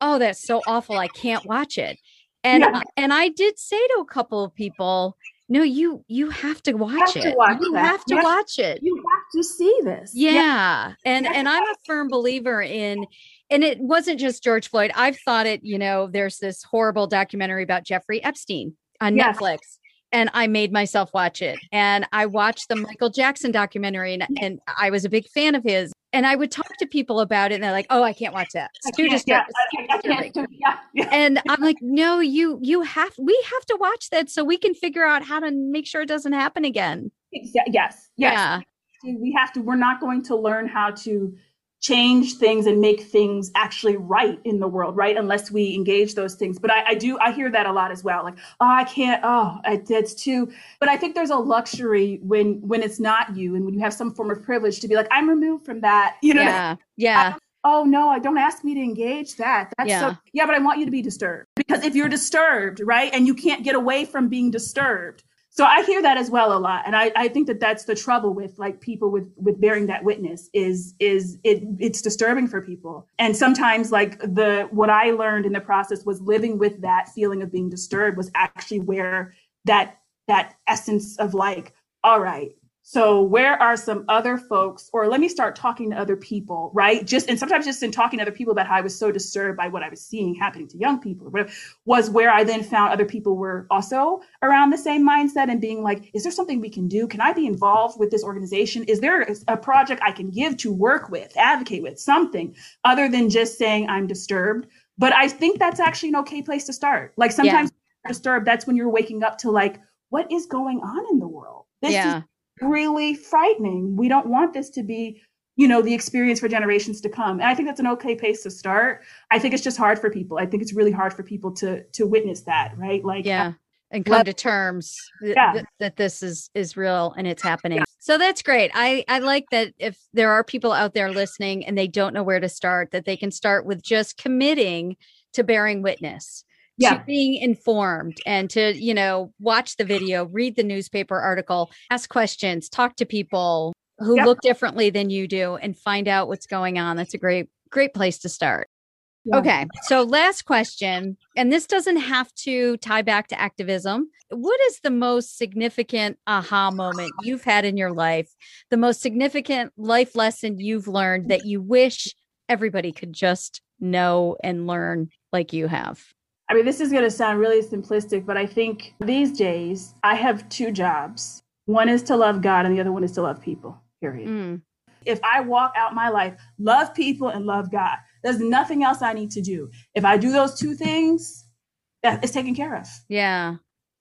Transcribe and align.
oh, 0.00 0.18
that's 0.18 0.42
so 0.42 0.62
awful. 0.66 0.96
I 0.96 1.08
can't 1.08 1.44
watch 1.46 1.78
it. 1.78 1.98
And 2.42 2.62
yeah. 2.62 2.78
Uh, 2.78 2.82
and 2.96 3.12
I 3.12 3.28
did 3.28 3.58
say 3.58 3.78
to 3.78 4.00
a 4.00 4.04
couple 4.04 4.44
of 4.44 4.54
people, 4.54 5.16
no, 5.48 5.62
you 5.62 6.04
you 6.08 6.30
have 6.30 6.62
to 6.62 6.72
watch 6.74 7.14
have 7.14 7.24
it. 7.24 7.30
To 7.30 7.36
watch 7.36 7.58
you 7.60 7.72
that. 7.72 7.84
have 7.84 8.04
to 8.06 8.14
yes. 8.14 8.24
watch 8.24 8.58
it. 8.58 8.78
You 8.82 8.96
have 8.96 9.22
to 9.34 9.44
see 9.44 9.80
this. 9.84 10.12
Yeah. 10.14 10.32
yeah. 10.32 10.92
And 11.04 11.26
and 11.26 11.48
I'm 11.48 11.62
a 11.62 11.74
firm 11.84 12.08
believer 12.08 12.62
in 12.62 13.06
and 13.50 13.62
it 13.62 13.78
wasn't 13.78 14.20
just 14.20 14.42
George 14.42 14.68
Floyd. 14.68 14.90
I've 14.94 15.18
thought 15.20 15.46
it, 15.46 15.62
you 15.62 15.78
know, 15.78 16.06
there's 16.06 16.38
this 16.38 16.62
horrible 16.62 17.06
documentary 17.06 17.62
about 17.62 17.84
Jeffrey 17.84 18.22
Epstein 18.24 18.74
on 19.00 19.16
yes. 19.16 19.36
Netflix 19.36 19.58
and 20.14 20.30
I 20.32 20.46
made 20.46 20.72
myself 20.72 21.12
watch 21.12 21.42
it. 21.42 21.58
And 21.72 22.06
I 22.12 22.26
watched 22.26 22.68
the 22.68 22.76
Michael 22.76 23.10
Jackson 23.10 23.50
documentary 23.50 24.14
and, 24.14 24.26
and 24.40 24.60
I 24.78 24.90
was 24.90 25.04
a 25.04 25.10
big 25.10 25.28
fan 25.28 25.54
of 25.54 25.64
his. 25.64 25.92
And 26.14 26.26
I 26.26 26.36
would 26.36 26.52
talk 26.52 26.76
to 26.78 26.86
people 26.86 27.18
about 27.18 27.50
it 27.50 27.56
and 27.56 27.64
they're 27.64 27.72
like, 27.72 27.88
oh, 27.90 28.04
I 28.04 28.12
can't 28.12 28.32
watch 28.32 28.50
that. 28.54 28.70
It's 28.76 28.96
too 28.96 29.08
disturbing. 29.08 29.52
Yeah, 30.04 30.78
yeah. 30.94 31.08
And 31.12 31.40
I'm 31.48 31.60
like, 31.60 31.78
no, 31.80 32.20
you 32.20 32.60
you 32.62 32.82
have 32.82 33.12
we 33.18 33.38
have 33.52 33.66
to 33.66 33.76
watch 33.80 34.10
that 34.10 34.30
so 34.30 34.44
we 34.44 34.56
can 34.56 34.74
figure 34.74 35.04
out 35.04 35.24
how 35.24 35.40
to 35.40 35.50
make 35.50 35.86
sure 35.86 36.02
it 36.02 36.08
doesn't 36.08 36.32
happen 36.32 36.64
again. 36.64 37.10
Yes. 37.32 37.52
Yes. 37.66 38.08
Yeah. 38.16 38.60
We 39.02 39.34
have 39.36 39.52
to, 39.54 39.60
we're 39.60 39.74
not 39.74 40.00
going 40.00 40.22
to 40.22 40.36
learn 40.36 40.68
how 40.68 40.90
to 40.90 41.36
change 41.84 42.36
things 42.36 42.64
and 42.64 42.80
make 42.80 43.02
things 43.02 43.50
actually 43.54 43.98
right 43.98 44.40
in 44.44 44.58
the 44.58 44.66
world, 44.66 44.96
right? 44.96 45.18
Unless 45.18 45.50
we 45.50 45.74
engage 45.74 46.14
those 46.14 46.34
things. 46.34 46.58
But 46.58 46.70
I, 46.70 46.82
I 46.88 46.94
do, 46.94 47.18
I 47.18 47.30
hear 47.30 47.50
that 47.50 47.66
a 47.66 47.72
lot 47.72 47.90
as 47.90 48.02
well. 48.02 48.24
Like, 48.24 48.38
oh, 48.60 48.66
I 48.66 48.84
can't, 48.84 49.20
oh, 49.22 49.58
it's 49.66 50.14
too. 50.14 50.50
But 50.80 50.88
I 50.88 50.96
think 50.96 51.14
there's 51.14 51.28
a 51.28 51.36
luxury 51.36 52.20
when 52.22 52.54
when 52.62 52.82
it's 52.82 52.98
not 52.98 53.36
you 53.36 53.54
and 53.54 53.66
when 53.66 53.74
you 53.74 53.80
have 53.80 53.92
some 53.92 54.14
form 54.14 54.30
of 54.30 54.42
privilege 54.42 54.80
to 54.80 54.88
be 54.88 54.94
like, 54.94 55.08
I'm 55.10 55.28
removed 55.28 55.66
from 55.66 55.80
that. 55.80 56.16
You 56.22 56.32
know? 56.32 56.42
Yeah. 56.42 56.76
Yeah. 56.96 57.34
I, 57.36 57.38
oh 57.64 57.84
no, 57.84 58.08
I 58.08 58.18
don't 58.18 58.38
ask 58.38 58.64
me 58.64 58.74
to 58.74 58.80
engage 58.80 59.36
that. 59.36 59.70
That's 59.76 59.90
yeah. 59.90 60.00
so 60.00 60.16
yeah, 60.32 60.46
but 60.46 60.54
I 60.54 60.60
want 60.60 60.78
you 60.78 60.86
to 60.86 60.90
be 60.90 61.02
disturbed. 61.02 61.48
Because 61.54 61.84
if 61.84 61.94
you're 61.94 62.08
disturbed, 62.08 62.80
right, 62.82 63.12
and 63.12 63.26
you 63.26 63.34
can't 63.34 63.62
get 63.62 63.74
away 63.74 64.06
from 64.06 64.28
being 64.28 64.50
disturbed, 64.50 65.22
so 65.54 65.64
i 65.64 65.82
hear 65.84 66.02
that 66.02 66.18
as 66.18 66.30
well 66.30 66.56
a 66.56 66.58
lot 66.58 66.82
and 66.84 66.94
I, 66.96 67.12
I 67.16 67.28
think 67.28 67.46
that 67.46 67.60
that's 67.60 67.84
the 67.84 67.94
trouble 67.94 68.34
with 68.34 68.58
like 68.58 68.80
people 68.80 69.10
with 69.10 69.32
with 69.36 69.60
bearing 69.60 69.86
that 69.86 70.04
witness 70.04 70.50
is 70.52 70.94
is 70.98 71.38
it 71.44 71.62
it's 71.78 72.02
disturbing 72.02 72.48
for 72.48 72.60
people. 72.60 73.08
And 73.18 73.36
sometimes 73.36 73.92
like 73.92 74.18
the 74.20 74.68
what 74.70 74.90
i 74.90 75.10
learned 75.10 75.46
in 75.46 75.52
the 75.52 75.60
process 75.60 76.04
was 76.04 76.20
living 76.20 76.58
with 76.58 76.80
that 76.82 77.08
feeling 77.08 77.42
of 77.42 77.52
being 77.52 77.70
disturbed 77.70 78.16
was 78.16 78.30
actually 78.34 78.80
where 78.80 79.34
that 79.64 79.98
that 80.28 80.54
essence 80.66 81.16
of 81.18 81.34
like 81.34 81.72
all 82.02 82.20
right 82.20 82.54
so 82.86 83.22
where 83.22 83.60
are 83.62 83.78
some 83.78 84.04
other 84.08 84.36
folks, 84.36 84.90
or 84.92 85.08
let 85.08 85.18
me 85.18 85.26
start 85.26 85.56
talking 85.56 85.90
to 85.90 85.98
other 85.98 86.16
people, 86.16 86.70
right? 86.74 87.06
Just 87.06 87.30
and 87.30 87.38
sometimes 87.38 87.64
just 87.64 87.82
in 87.82 87.90
talking 87.90 88.18
to 88.18 88.22
other 88.22 88.30
people 88.30 88.52
about 88.52 88.66
how 88.66 88.76
I 88.76 88.82
was 88.82 88.94
so 88.96 89.10
disturbed 89.10 89.56
by 89.56 89.68
what 89.68 89.82
I 89.82 89.88
was 89.88 90.02
seeing 90.02 90.34
happening 90.34 90.68
to 90.68 90.76
young 90.76 91.00
people, 91.00 91.32
was 91.86 92.10
where 92.10 92.30
I 92.30 92.44
then 92.44 92.62
found 92.62 92.92
other 92.92 93.06
people 93.06 93.38
were 93.38 93.66
also 93.70 94.20
around 94.42 94.68
the 94.68 94.76
same 94.76 95.08
mindset 95.08 95.50
and 95.50 95.62
being 95.62 95.82
like, 95.82 96.10
is 96.12 96.24
there 96.24 96.30
something 96.30 96.60
we 96.60 96.68
can 96.68 96.86
do? 96.86 97.08
Can 97.08 97.22
I 97.22 97.32
be 97.32 97.46
involved 97.46 97.98
with 97.98 98.10
this 98.10 98.22
organization? 98.22 98.84
Is 98.84 99.00
there 99.00 99.26
a 99.48 99.56
project 99.56 100.02
I 100.04 100.12
can 100.12 100.30
give 100.30 100.58
to 100.58 100.70
work 100.70 101.08
with, 101.08 101.34
advocate 101.38 101.82
with, 101.82 101.98
something 101.98 102.54
other 102.84 103.08
than 103.08 103.30
just 103.30 103.56
saying 103.56 103.88
I'm 103.88 104.06
disturbed? 104.06 104.66
But 104.98 105.14
I 105.14 105.28
think 105.28 105.58
that's 105.58 105.80
actually 105.80 106.10
an 106.10 106.16
okay 106.16 106.42
place 106.42 106.66
to 106.66 106.74
start. 106.74 107.14
Like 107.16 107.32
sometimes. 107.32 107.70
Yeah 107.70 107.78
disturbed, 108.06 108.46
that's 108.46 108.66
when 108.66 108.76
you're 108.76 108.90
waking 108.90 109.22
up 109.22 109.38
to 109.38 109.50
like, 109.50 109.80
what 110.10 110.30
is 110.30 110.44
going 110.44 110.80
on 110.80 111.06
in 111.10 111.18
the 111.18 111.26
world? 111.26 111.64
This 111.80 111.92
yeah. 111.92 112.18
is 112.18 112.24
really 112.60 113.14
frightening. 113.14 113.96
We 113.96 114.08
don't 114.08 114.26
want 114.26 114.52
this 114.52 114.70
to 114.70 114.82
be, 114.82 115.22
you 115.56 115.68
know, 115.68 115.82
the 115.82 115.94
experience 115.94 116.40
for 116.40 116.48
generations 116.48 117.00
to 117.02 117.08
come. 117.08 117.40
And 117.40 117.48
I 117.48 117.54
think 117.54 117.68
that's 117.68 117.80
an 117.80 117.86
okay 117.88 118.14
pace 118.14 118.42
to 118.42 118.50
start. 118.50 119.02
I 119.30 119.38
think 119.38 119.54
it's 119.54 119.62
just 119.62 119.76
hard 119.76 119.98
for 119.98 120.10
people. 120.10 120.38
I 120.38 120.46
think 120.46 120.62
it's 120.62 120.74
really 120.74 120.92
hard 120.92 121.12
for 121.12 121.22
people 121.22 121.52
to 121.56 121.84
to 121.84 122.06
witness 122.06 122.42
that, 122.42 122.76
right? 122.76 123.04
Like 123.04 123.24
yeah. 123.24 123.52
And 123.90 124.08
uh, 124.08 124.16
come 124.16 124.24
to 124.24 124.32
terms 124.32 124.96
th- 125.22 125.36
Yeah. 125.36 125.52
th- 125.52 125.64
that 125.78 125.96
this 125.96 126.22
is 126.22 126.50
is 126.54 126.76
real 126.76 127.14
and 127.16 127.26
it's 127.26 127.42
happening. 127.42 127.84
So 128.00 128.18
that's 128.18 128.42
great. 128.42 128.70
I 128.74 129.04
I 129.08 129.20
like 129.20 129.46
that 129.50 129.72
if 129.78 129.98
there 130.12 130.30
are 130.30 130.42
people 130.44 130.72
out 130.72 130.94
there 130.94 131.10
listening 131.10 131.64
and 131.64 131.78
they 131.78 131.88
don't 131.88 132.12
know 132.12 132.22
where 132.22 132.40
to 132.40 132.48
start, 132.48 132.90
that 132.90 133.04
they 133.04 133.16
can 133.16 133.30
start 133.30 133.64
with 133.64 133.82
just 133.82 134.16
committing 134.16 134.96
to 135.34 135.44
bearing 135.44 135.82
witness 135.82 136.44
Yeah. 136.76 136.98
to 136.98 137.04
being 137.04 137.34
informed 137.34 138.18
and 138.26 138.50
to 138.50 138.74
you 138.76 138.94
know 138.94 139.32
watch 139.40 139.76
the 139.76 139.84
video 139.84 140.26
read 140.26 140.56
the 140.56 140.64
newspaper 140.64 141.18
article 141.20 141.70
ask 141.90 142.08
questions 142.10 142.68
talk 142.68 142.96
to 142.96 143.06
people 143.06 143.72
who 143.98 144.16
Yep. 144.16 144.26
look 144.26 144.40
differently 144.40 144.90
than 144.90 145.08
you 145.10 145.28
do 145.28 145.54
and 145.56 145.76
find 145.78 146.08
out 146.08 146.26
what's 146.28 146.46
going 146.46 146.78
on 146.78 146.96
that's 146.96 147.14
a 147.14 147.18
great 147.18 147.48
great 147.70 147.94
place 147.94 148.18
to 148.20 148.28
start 148.28 148.68
Yeah. 149.24 149.38
okay 149.38 149.66
so 149.84 150.02
last 150.02 150.44
question 150.46 151.16
and 151.36 151.52
this 151.52 151.66
doesn't 151.66 151.98
have 151.98 152.32
to 152.46 152.76
tie 152.78 153.02
back 153.02 153.28
to 153.28 153.40
activism 153.40 154.10
what 154.30 154.60
is 154.62 154.80
the 154.80 154.90
most 154.90 155.38
significant 155.38 156.18
aha 156.26 156.70
moment 156.72 157.12
you've 157.22 157.44
had 157.44 157.64
in 157.64 157.76
your 157.76 157.92
life 157.92 158.30
the 158.70 158.76
most 158.76 159.00
significant 159.00 159.72
life 159.76 160.16
lesson 160.16 160.58
you've 160.58 160.88
learned 160.88 161.30
that 161.30 161.44
you 161.46 161.60
wish 161.62 162.14
everybody 162.48 162.90
could 162.90 163.12
just 163.12 163.60
know 163.80 164.36
and 164.42 164.66
learn 164.66 165.08
like 165.32 165.52
you 165.52 165.68
have 165.68 166.02
I 166.48 166.54
mean, 166.54 166.64
this 166.64 166.80
is 166.80 166.90
going 166.90 167.04
to 167.04 167.10
sound 167.10 167.38
really 167.38 167.62
simplistic, 167.62 168.26
but 168.26 168.36
I 168.36 168.46
think 168.46 168.94
these 169.00 169.32
days 169.32 169.94
I 170.02 170.14
have 170.14 170.48
two 170.48 170.70
jobs. 170.70 171.42
One 171.66 171.88
is 171.88 172.02
to 172.04 172.16
love 172.16 172.42
God, 172.42 172.66
and 172.66 172.76
the 172.76 172.80
other 172.80 172.92
one 172.92 173.04
is 173.04 173.12
to 173.12 173.22
love 173.22 173.40
people, 173.40 173.80
period. 174.00 174.28
Mm. 174.28 174.62
If 175.06 175.20
I 175.24 175.40
walk 175.40 175.72
out 175.76 175.94
my 175.94 176.10
life, 176.10 176.38
love 176.58 176.94
people 176.94 177.28
and 177.28 177.46
love 177.46 177.70
God, 177.70 177.96
there's 178.22 178.40
nothing 178.40 178.84
else 178.84 179.00
I 179.00 179.14
need 179.14 179.30
to 179.32 179.40
do. 179.40 179.70
If 179.94 180.04
I 180.04 180.16
do 180.16 180.32
those 180.32 180.58
two 180.58 180.74
things, 180.74 181.44
it's 182.02 182.32
taken 182.32 182.54
care 182.54 182.76
of. 182.76 182.86
Yeah. 183.08 183.56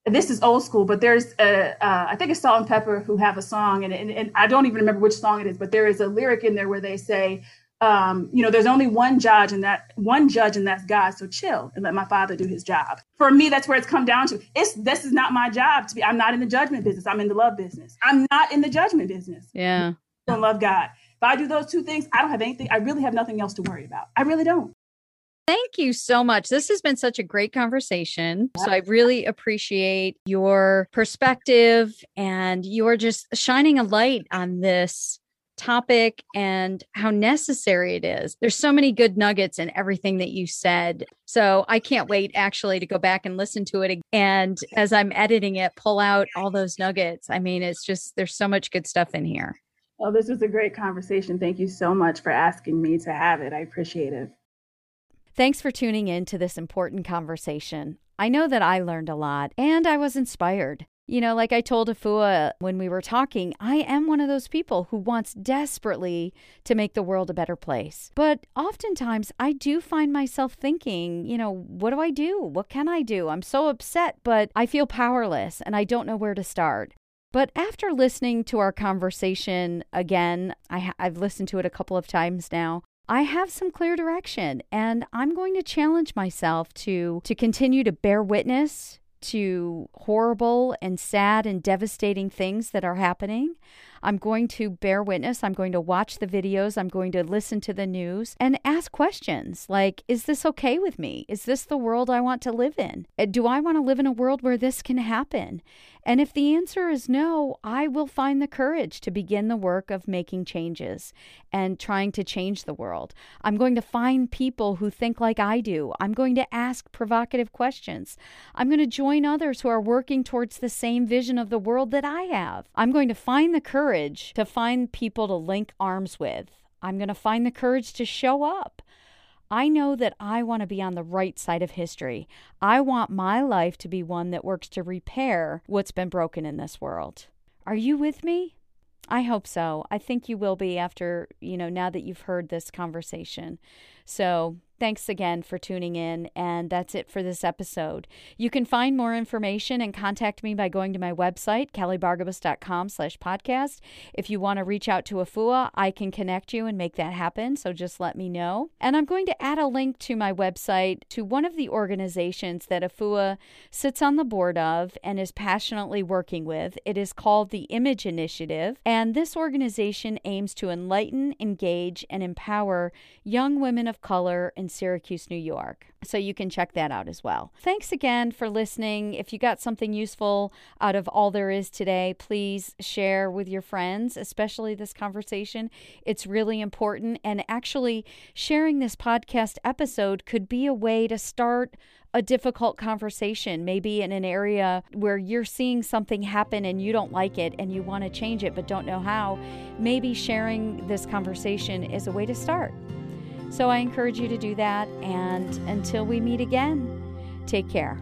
This 0.05 0.29
is 0.29 0.41
old 0.41 0.63
school, 0.63 0.83
but 0.83 0.99
there's 0.99 1.33
a, 1.39 1.81
uh, 1.81 2.07
I 2.09 2.17
think 2.17 2.31
it's 2.31 2.41
Salt-N-Pepa 2.41 3.05
who 3.05 3.15
have 3.15 3.37
a 3.37 3.41
song, 3.41 3.85
and, 3.85 3.93
and, 3.93 4.11
and 4.11 4.31
I 4.35 4.47
don't 4.47 4.65
even 4.65 4.79
remember 4.79 4.99
which 4.99 5.13
song 5.13 5.39
it 5.39 5.47
is, 5.47 5.57
but 5.57 5.71
there 5.71 5.87
is 5.87 6.01
a 6.01 6.07
lyric 6.07 6.43
in 6.43 6.55
there 6.55 6.67
where 6.67 6.81
they 6.81 6.97
say, 6.97 7.43
um, 7.83 8.29
you 8.31 8.41
know, 8.41 8.49
there's 8.49 8.65
only 8.65 8.87
one 8.87 9.19
judge 9.19 9.51
and 9.51 9.61
that 9.63 9.91
one 9.95 10.29
judge 10.29 10.55
and 10.55 10.65
that's 10.65 10.85
God. 10.85 11.11
So 11.11 11.27
chill 11.27 11.69
and 11.75 11.83
let 11.83 11.93
my 11.93 12.05
father 12.05 12.35
do 12.35 12.47
his 12.47 12.63
job. 12.63 13.01
For 13.17 13.29
me, 13.29 13.49
that's 13.49 13.67
where 13.67 13.77
it's 13.77 13.85
come 13.85 14.05
down 14.05 14.27
to. 14.27 14.41
It's 14.55 14.73
this 14.73 15.03
is 15.03 15.11
not 15.11 15.33
my 15.33 15.49
job 15.49 15.87
to 15.89 15.95
be. 15.95 16.03
I'm 16.03 16.17
not 16.17 16.33
in 16.33 16.39
the 16.39 16.45
judgment 16.45 16.85
business. 16.85 17.05
I'm 17.05 17.19
in 17.19 17.27
the 17.27 17.33
love 17.33 17.57
business. 17.57 17.97
I'm 18.01 18.25
not 18.31 18.53
in 18.53 18.61
the 18.61 18.69
judgment 18.69 19.09
business. 19.09 19.47
Yeah. 19.53 19.93
I 20.27 20.31
don't 20.31 20.41
love 20.41 20.61
God. 20.61 20.91
If 20.95 21.23
I 21.23 21.35
do 21.35 21.45
those 21.45 21.65
two 21.65 21.83
things, 21.83 22.07
I 22.13 22.21
don't 22.21 22.31
have 22.31 22.41
anything. 22.41 22.69
I 22.71 22.77
really 22.77 23.01
have 23.01 23.13
nothing 23.13 23.41
else 23.41 23.53
to 23.55 23.61
worry 23.63 23.83
about. 23.83 24.07
I 24.15 24.21
really 24.21 24.45
don't. 24.45 24.73
Thank 25.45 25.77
you 25.77 25.91
so 25.91 26.23
much. 26.23 26.47
This 26.47 26.69
has 26.69 26.81
been 26.81 26.95
such 26.95 27.19
a 27.19 27.23
great 27.23 27.51
conversation. 27.51 28.49
So 28.57 28.71
I 28.71 28.77
really 28.85 29.25
appreciate 29.25 30.15
your 30.25 30.87
perspective 30.93 31.93
and 32.15 32.65
you're 32.65 32.95
just 32.95 33.27
shining 33.33 33.77
a 33.77 33.83
light 33.83 34.25
on 34.31 34.61
this 34.61 35.19
topic 35.63 36.23
and 36.35 36.83
how 36.91 37.09
necessary 37.09 37.95
it 37.95 38.03
is. 38.03 38.35
There's 38.41 38.55
so 38.55 38.73
many 38.73 38.91
good 38.91 39.17
nuggets 39.17 39.59
in 39.59 39.71
everything 39.77 40.17
that 40.17 40.31
you 40.31 40.45
said. 40.45 41.05
So 41.25 41.63
I 41.69 41.79
can't 41.79 42.09
wait 42.09 42.31
actually 42.35 42.79
to 42.79 42.85
go 42.85 42.97
back 42.97 43.25
and 43.25 43.37
listen 43.37 43.63
to 43.65 43.81
it 43.81 43.91
ag- 43.91 44.01
and 44.11 44.57
as 44.75 44.91
I'm 44.91 45.11
editing 45.13 45.55
it 45.55 45.73
pull 45.75 45.99
out 45.99 46.27
all 46.35 46.51
those 46.51 46.77
nuggets. 46.77 47.29
I 47.29 47.39
mean, 47.39 47.63
it's 47.63 47.85
just 47.85 48.15
there's 48.17 48.35
so 48.35 48.47
much 48.47 48.71
good 48.71 48.85
stuff 48.85 49.11
in 49.13 49.23
here. 49.23 49.55
Oh, 49.99 50.11
this 50.11 50.27
was 50.27 50.41
a 50.41 50.47
great 50.47 50.75
conversation. 50.75 51.39
Thank 51.39 51.59
you 51.59 51.67
so 51.67 51.95
much 51.95 52.19
for 52.19 52.31
asking 52.31 52.81
me 52.81 52.97
to 52.99 53.13
have 53.13 53.41
it. 53.41 53.53
I 53.53 53.59
appreciate 53.59 54.11
it. 54.11 54.29
Thanks 55.33 55.61
for 55.61 55.71
tuning 55.71 56.09
in 56.09 56.25
to 56.25 56.37
this 56.37 56.57
important 56.57 57.07
conversation. 57.07 57.97
I 58.19 58.27
know 58.29 58.47
that 58.47 58.61
I 58.61 58.79
learned 58.79 59.09
a 59.09 59.15
lot 59.15 59.53
and 59.57 59.87
I 59.87 59.97
was 59.97 60.15
inspired. 60.15 60.85
You 61.05 61.19
know, 61.19 61.35
like 61.35 61.51
I 61.51 61.59
told 61.59 61.89
Afua 61.89 62.53
when 62.59 62.77
we 62.77 62.87
were 62.87 63.01
talking, 63.01 63.53
I 63.59 63.75
am 63.77 64.07
one 64.07 64.21
of 64.21 64.29
those 64.29 64.47
people 64.47 64.87
who 64.89 64.97
wants 64.97 65.33
desperately 65.33 66.33
to 66.63 66.75
make 66.75 66.93
the 66.93 67.03
world 67.03 67.29
a 67.29 67.33
better 67.33 67.57
place. 67.57 68.09
But 68.15 68.45
oftentimes 68.55 69.33
I 69.37 69.51
do 69.51 69.81
find 69.81 70.13
myself 70.13 70.53
thinking, 70.53 71.25
you 71.25 71.37
know, 71.37 71.51
what 71.51 71.89
do 71.89 71.99
I 71.99 72.09
do? 72.09 72.39
What 72.41 72.69
can 72.69 72.87
I 72.87 73.01
do? 73.01 73.27
I'm 73.27 73.41
so 73.41 73.67
upset, 73.67 74.17
but 74.23 74.49
I 74.55 74.65
feel 74.65 74.87
powerless 74.87 75.59
and 75.61 75.75
I 75.75 75.83
don't 75.83 76.07
know 76.07 76.15
where 76.15 76.33
to 76.33 76.43
start. 76.43 76.93
But 77.33 77.51
after 77.53 77.91
listening 77.91 78.45
to 78.45 78.59
our 78.59 78.71
conversation 78.71 79.83
again, 79.91 80.55
I 80.69 80.79
ha- 80.79 80.93
I've 80.97 81.17
listened 81.17 81.49
to 81.49 81.59
it 81.59 81.65
a 81.65 81.69
couple 81.69 81.97
of 81.97 82.07
times 82.07 82.49
now. 82.49 82.83
I 83.09 83.23
have 83.23 83.49
some 83.49 83.71
clear 83.71 83.97
direction 83.97 84.63
and 84.71 85.05
I'm 85.11 85.35
going 85.35 85.53
to 85.55 85.63
challenge 85.63 86.15
myself 86.15 86.73
to 86.75 87.19
to 87.25 87.35
continue 87.35 87.83
to 87.83 87.91
bear 87.91 88.23
witness 88.23 88.99
to 89.23 89.89
horrible 89.93 90.75
and 90.81 90.99
sad 90.99 91.45
and 91.45 91.63
devastating 91.63 92.29
things 92.29 92.71
that 92.71 92.85
are 92.85 92.95
happening. 92.95 93.55
I'm 94.03 94.17
going 94.17 94.49
to 94.49 94.69
bear 94.69 95.01
witness. 95.01 95.43
I'm 95.43 95.53
going 95.53 95.71
to 95.71 95.79
watch 95.79 96.19
the 96.19 96.27
videos. 96.27 96.77
I'm 96.77 96.89
going 96.89 97.13
to 97.13 97.23
listen 97.23 97.61
to 97.61 97.73
the 97.73 97.87
news 97.87 98.35
and 98.37 98.59
ask 98.65 98.91
questions 98.91 99.65
like 99.69 100.03
Is 100.09 100.25
this 100.25 100.45
okay 100.45 100.77
with 100.77 100.99
me? 100.99 101.25
Is 101.29 101.45
this 101.45 101.63
the 101.63 101.77
world 101.77 102.09
I 102.09 102.19
want 102.19 102.41
to 102.43 102.51
live 102.51 102.77
in? 102.77 103.07
Uh, 103.17 103.25
Do 103.25 103.47
I 103.47 103.61
want 103.61 103.77
to 103.77 103.81
live 103.81 103.99
in 103.99 104.05
a 104.05 104.11
world 104.11 104.41
where 104.41 104.57
this 104.57 104.81
can 104.81 104.97
happen? 104.97 105.61
And 106.05 106.19
if 106.19 106.33
the 106.33 106.53
answer 106.53 106.89
is 106.89 107.07
no, 107.07 107.55
I 107.63 107.87
will 107.87 108.07
find 108.07 108.41
the 108.41 108.47
courage 108.47 108.99
to 109.01 109.11
begin 109.11 109.47
the 109.47 109.55
work 109.55 109.89
of 109.89 110.05
making 110.05 110.43
changes 110.43 111.13
and 111.53 111.79
trying 111.79 112.11
to 112.11 112.25
change 112.25 112.65
the 112.65 112.73
world. 112.73 113.13
I'm 113.41 113.55
going 113.55 113.75
to 113.75 113.81
find 113.81 114.29
people 114.29 114.75
who 114.75 114.89
think 114.89 115.21
like 115.21 115.39
I 115.39 115.61
do. 115.61 115.93
I'm 116.01 116.11
going 116.11 116.35
to 116.35 116.53
ask 116.53 116.91
provocative 116.91 117.53
questions. 117.53 118.17
I'm 118.53 118.67
going 118.67 118.79
to 118.79 118.85
join 118.85 119.23
others 119.23 119.61
who 119.61 119.69
are 119.69 119.79
working 119.79 120.25
towards 120.25 120.57
the 120.57 120.67
same 120.67 121.07
vision 121.07 121.37
of 121.37 121.49
the 121.49 121.57
world 121.57 121.91
that 121.91 122.03
I 122.03 122.23
have. 122.23 122.67
I'm 122.75 122.91
going 122.91 123.07
to 123.07 123.15
find 123.15 123.55
the 123.55 123.61
courage 123.61 123.92
to 124.33 124.45
find 124.45 124.91
people 124.91 125.27
to 125.27 125.35
link 125.35 125.73
arms 125.79 126.19
with. 126.19 126.49
I'm 126.81 126.97
going 126.97 127.07
to 127.07 127.13
find 127.13 127.45
the 127.45 127.51
courage 127.51 127.93
to 127.93 128.05
show 128.05 128.43
up. 128.43 128.81
I 129.49 129.67
know 129.69 129.95
that 129.95 130.15
I 130.19 130.41
want 130.41 130.61
to 130.61 130.67
be 130.67 130.81
on 130.81 130.95
the 130.95 131.03
right 131.03 131.37
side 131.37 131.61
of 131.61 131.71
history. 131.71 132.27
I 132.61 132.81
want 132.81 133.09
my 133.11 133.41
life 133.41 133.77
to 133.79 133.87
be 133.87 134.01
one 134.01 134.31
that 134.31 134.43
works 134.43 134.67
to 134.69 134.83
repair 134.83 135.61
what's 135.67 135.91
been 135.91 136.09
broken 136.09 136.45
in 136.45 136.57
this 136.57 136.81
world. 136.81 137.27
Are 137.65 137.75
you 137.75 137.97
with 137.97 138.23
me? 138.23 138.55
I 139.09 139.21
hope 139.21 139.45
so. 139.45 139.85
I 139.91 139.97
think 139.97 140.27
you 140.27 140.37
will 140.37 140.55
be 140.55 140.77
after, 140.77 141.27
you 141.39 141.55
know, 141.55 141.69
now 141.69 141.89
that 141.89 142.03
you've 142.03 142.21
heard 142.21 142.49
this 142.49 142.71
conversation. 142.71 143.59
So, 144.05 144.57
thanks 144.83 145.07
again 145.07 145.41
for 145.41 145.57
tuning 145.57 145.95
in. 145.95 146.29
And 146.35 146.69
that's 146.69 146.93
it 146.93 147.09
for 147.09 147.23
this 147.23 147.45
episode. 147.45 148.05
You 148.37 148.49
can 148.49 148.65
find 148.65 148.97
more 148.97 149.15
information 149.15 149.79
and 149.79 149.93
contact 149.93 150.43
me 150.43 150.53
by 150.55 150.67
going 150.67 150.91
to 150.91 150.99
my 150.99 151.13
website, 151.13 151.71
kellybargabas.com 151.71 152.89
slash 152.89 153.17
podcast. 153.17 153.79
If 154.13 154.29
you 154.29 154.41
want 154.41 154.57
to 154.57 154.65
reach 154.65 154.89
out 154.89 155.05
to 155.05 155.15
Afua, 155.15 155.69
I 155.73 155.89
can 155.89 156.11
connect 156.11 156.51
you 156.51 156.65
and 156.65 156.77
make 156.77 156.97
that 156.97 157.13
happen. 157.13 157.55
So 157.55 157.71
just 157.71 158.01
let 158.01 158.17
me 158.17 158.27
know. 158.27 158.71
And 158.81 158.97
I'm 158.97 159.05
going 159.05 159.25
to 159.27 159.41
add 159.41 159.57
a 159.57 159.67
link 159.67 159.99
to 159.99 160.17
my 160.17 160.33
website 160.33 161.03
to 161.11 161.23
one 161.23 161.45
of 161.45 161.55
the 161.55 161.69
organizations 161.69 162.65
that 162.65 162.83
Afua 162.83 163.37
sits 163.71 164.01
on 164.01 164.17
the 164.17 164.25
board 164.25 164.57
of 164.57 164.97
and 165.01 165.17
is 165.17 165.31
passionately 165.31 166.03
working 166.03 166.43
with. 166.43 166.77
It 166.85 166.97
is 166.97 167.13
called 167.13 167.51
the 167.51 167.63
Image 167.69 168.05
Initiative. 168.05 168.81
And 168.85 169.15
this 169.15 169.37
organization 169.37 170.19
aims 170.25 170.53
to 170.55 170.69
enlighten, 170.69 171.35
engage, 171.39 172.05
and 172.09 172.21
empower 172.21 172.91
young 173.23 173.61
women 173.61 173.87
of 173.93 174.01
color 174.01 174.51
in 174.55 174.69
Syracuse, 174.69 175.29
New 175.29 175.37
York. 175.37 175.85
So 176.03 176.17
you 176.17 176.33
can 176.33 176.49
check 176.49 176.73
that 176.73 176.91
out 176.91 177.07
as 177.07 177.23
well. 177.23 177.51
Thanks 177.59 177.91
again 177.91 178.31
for 178.31 178.49
listening. 178.49 179.13
If 179.13 179.31
you 179.31 179.37
got 179.37 179.61
something 179.61 179.93
useful 179.93 180.51
out 180.81 180.95
of 180.95 181.07
all 181.07 181.29
there 181.29 181.51
is 181.51 181.69
today, 181.69 182.15
please 182.17 182.75
share 182.79 183.29
with 183.29 183.47
your 183.47 183.61
friends, 183.61 184.17
especially 184.17 184.73
this 184.73 184.93
conversation. 184.93 185.69
It's 186.05 186.25
really 186.25 186.59
important. 186.59 187.19
And 187.23 187.45
actually, 187.47 188.03
sharing 188.33 188.79
this 188.79 188.95
podcast 188.95 189.57
episode 189.63 190.25
could 190.25 190.49
be 190.49 190.65
a 190.65 190.73
way 190.73 191.07
to 191.07 191.17
start 191.19 191.75
a 192.15 192.21
difficult 192.21 192.77
conversation, 192.77 193.65
maybe 193.65 194.01
in 194.01 194.11
an 194.11 194.25
area 194.25 194.83
where 194.93 195.17
you're 195.17 195.45
seeing 195.45 195.81
something 195.81 196.21
happen 196.21 196.65
and 196.65 196.81
you 196.81 196.91
don't 196.91 197.11
like 197.11 197.37
it 197.37 197.55
and 197.57 197.71
you 197.71 197.81
want 197.81 198.03
to 198.03 198.09
change 198.09 198.43
it 198.43 198.53
but 198.53 198.67
don't 198.67 198.85
know 198.85 198.99
how. 198.99 199.39
Maybe 199.79 200.13
sharing 200.13 200.85
this 200.87 201.05
conversation 201.05 201.83
is 201.83 202.07
a 202.07 202.11
way 202.11 202.25
to 202.25 202.35
start. 202.35 202.73
So 203.53 203.69
I 203.69 203.77
encourage 203.77 204.19
you 204.19 204.27
to 204.29 204.37
do 204.37 204.55
that. 204.55 204.87
And 205.03 205.55
until 205.69 206.07
we 206.07 206.19
meet 206.19 206.41
again, 206.41 206.81
take 207.45 207.69
care. 207.69 207.99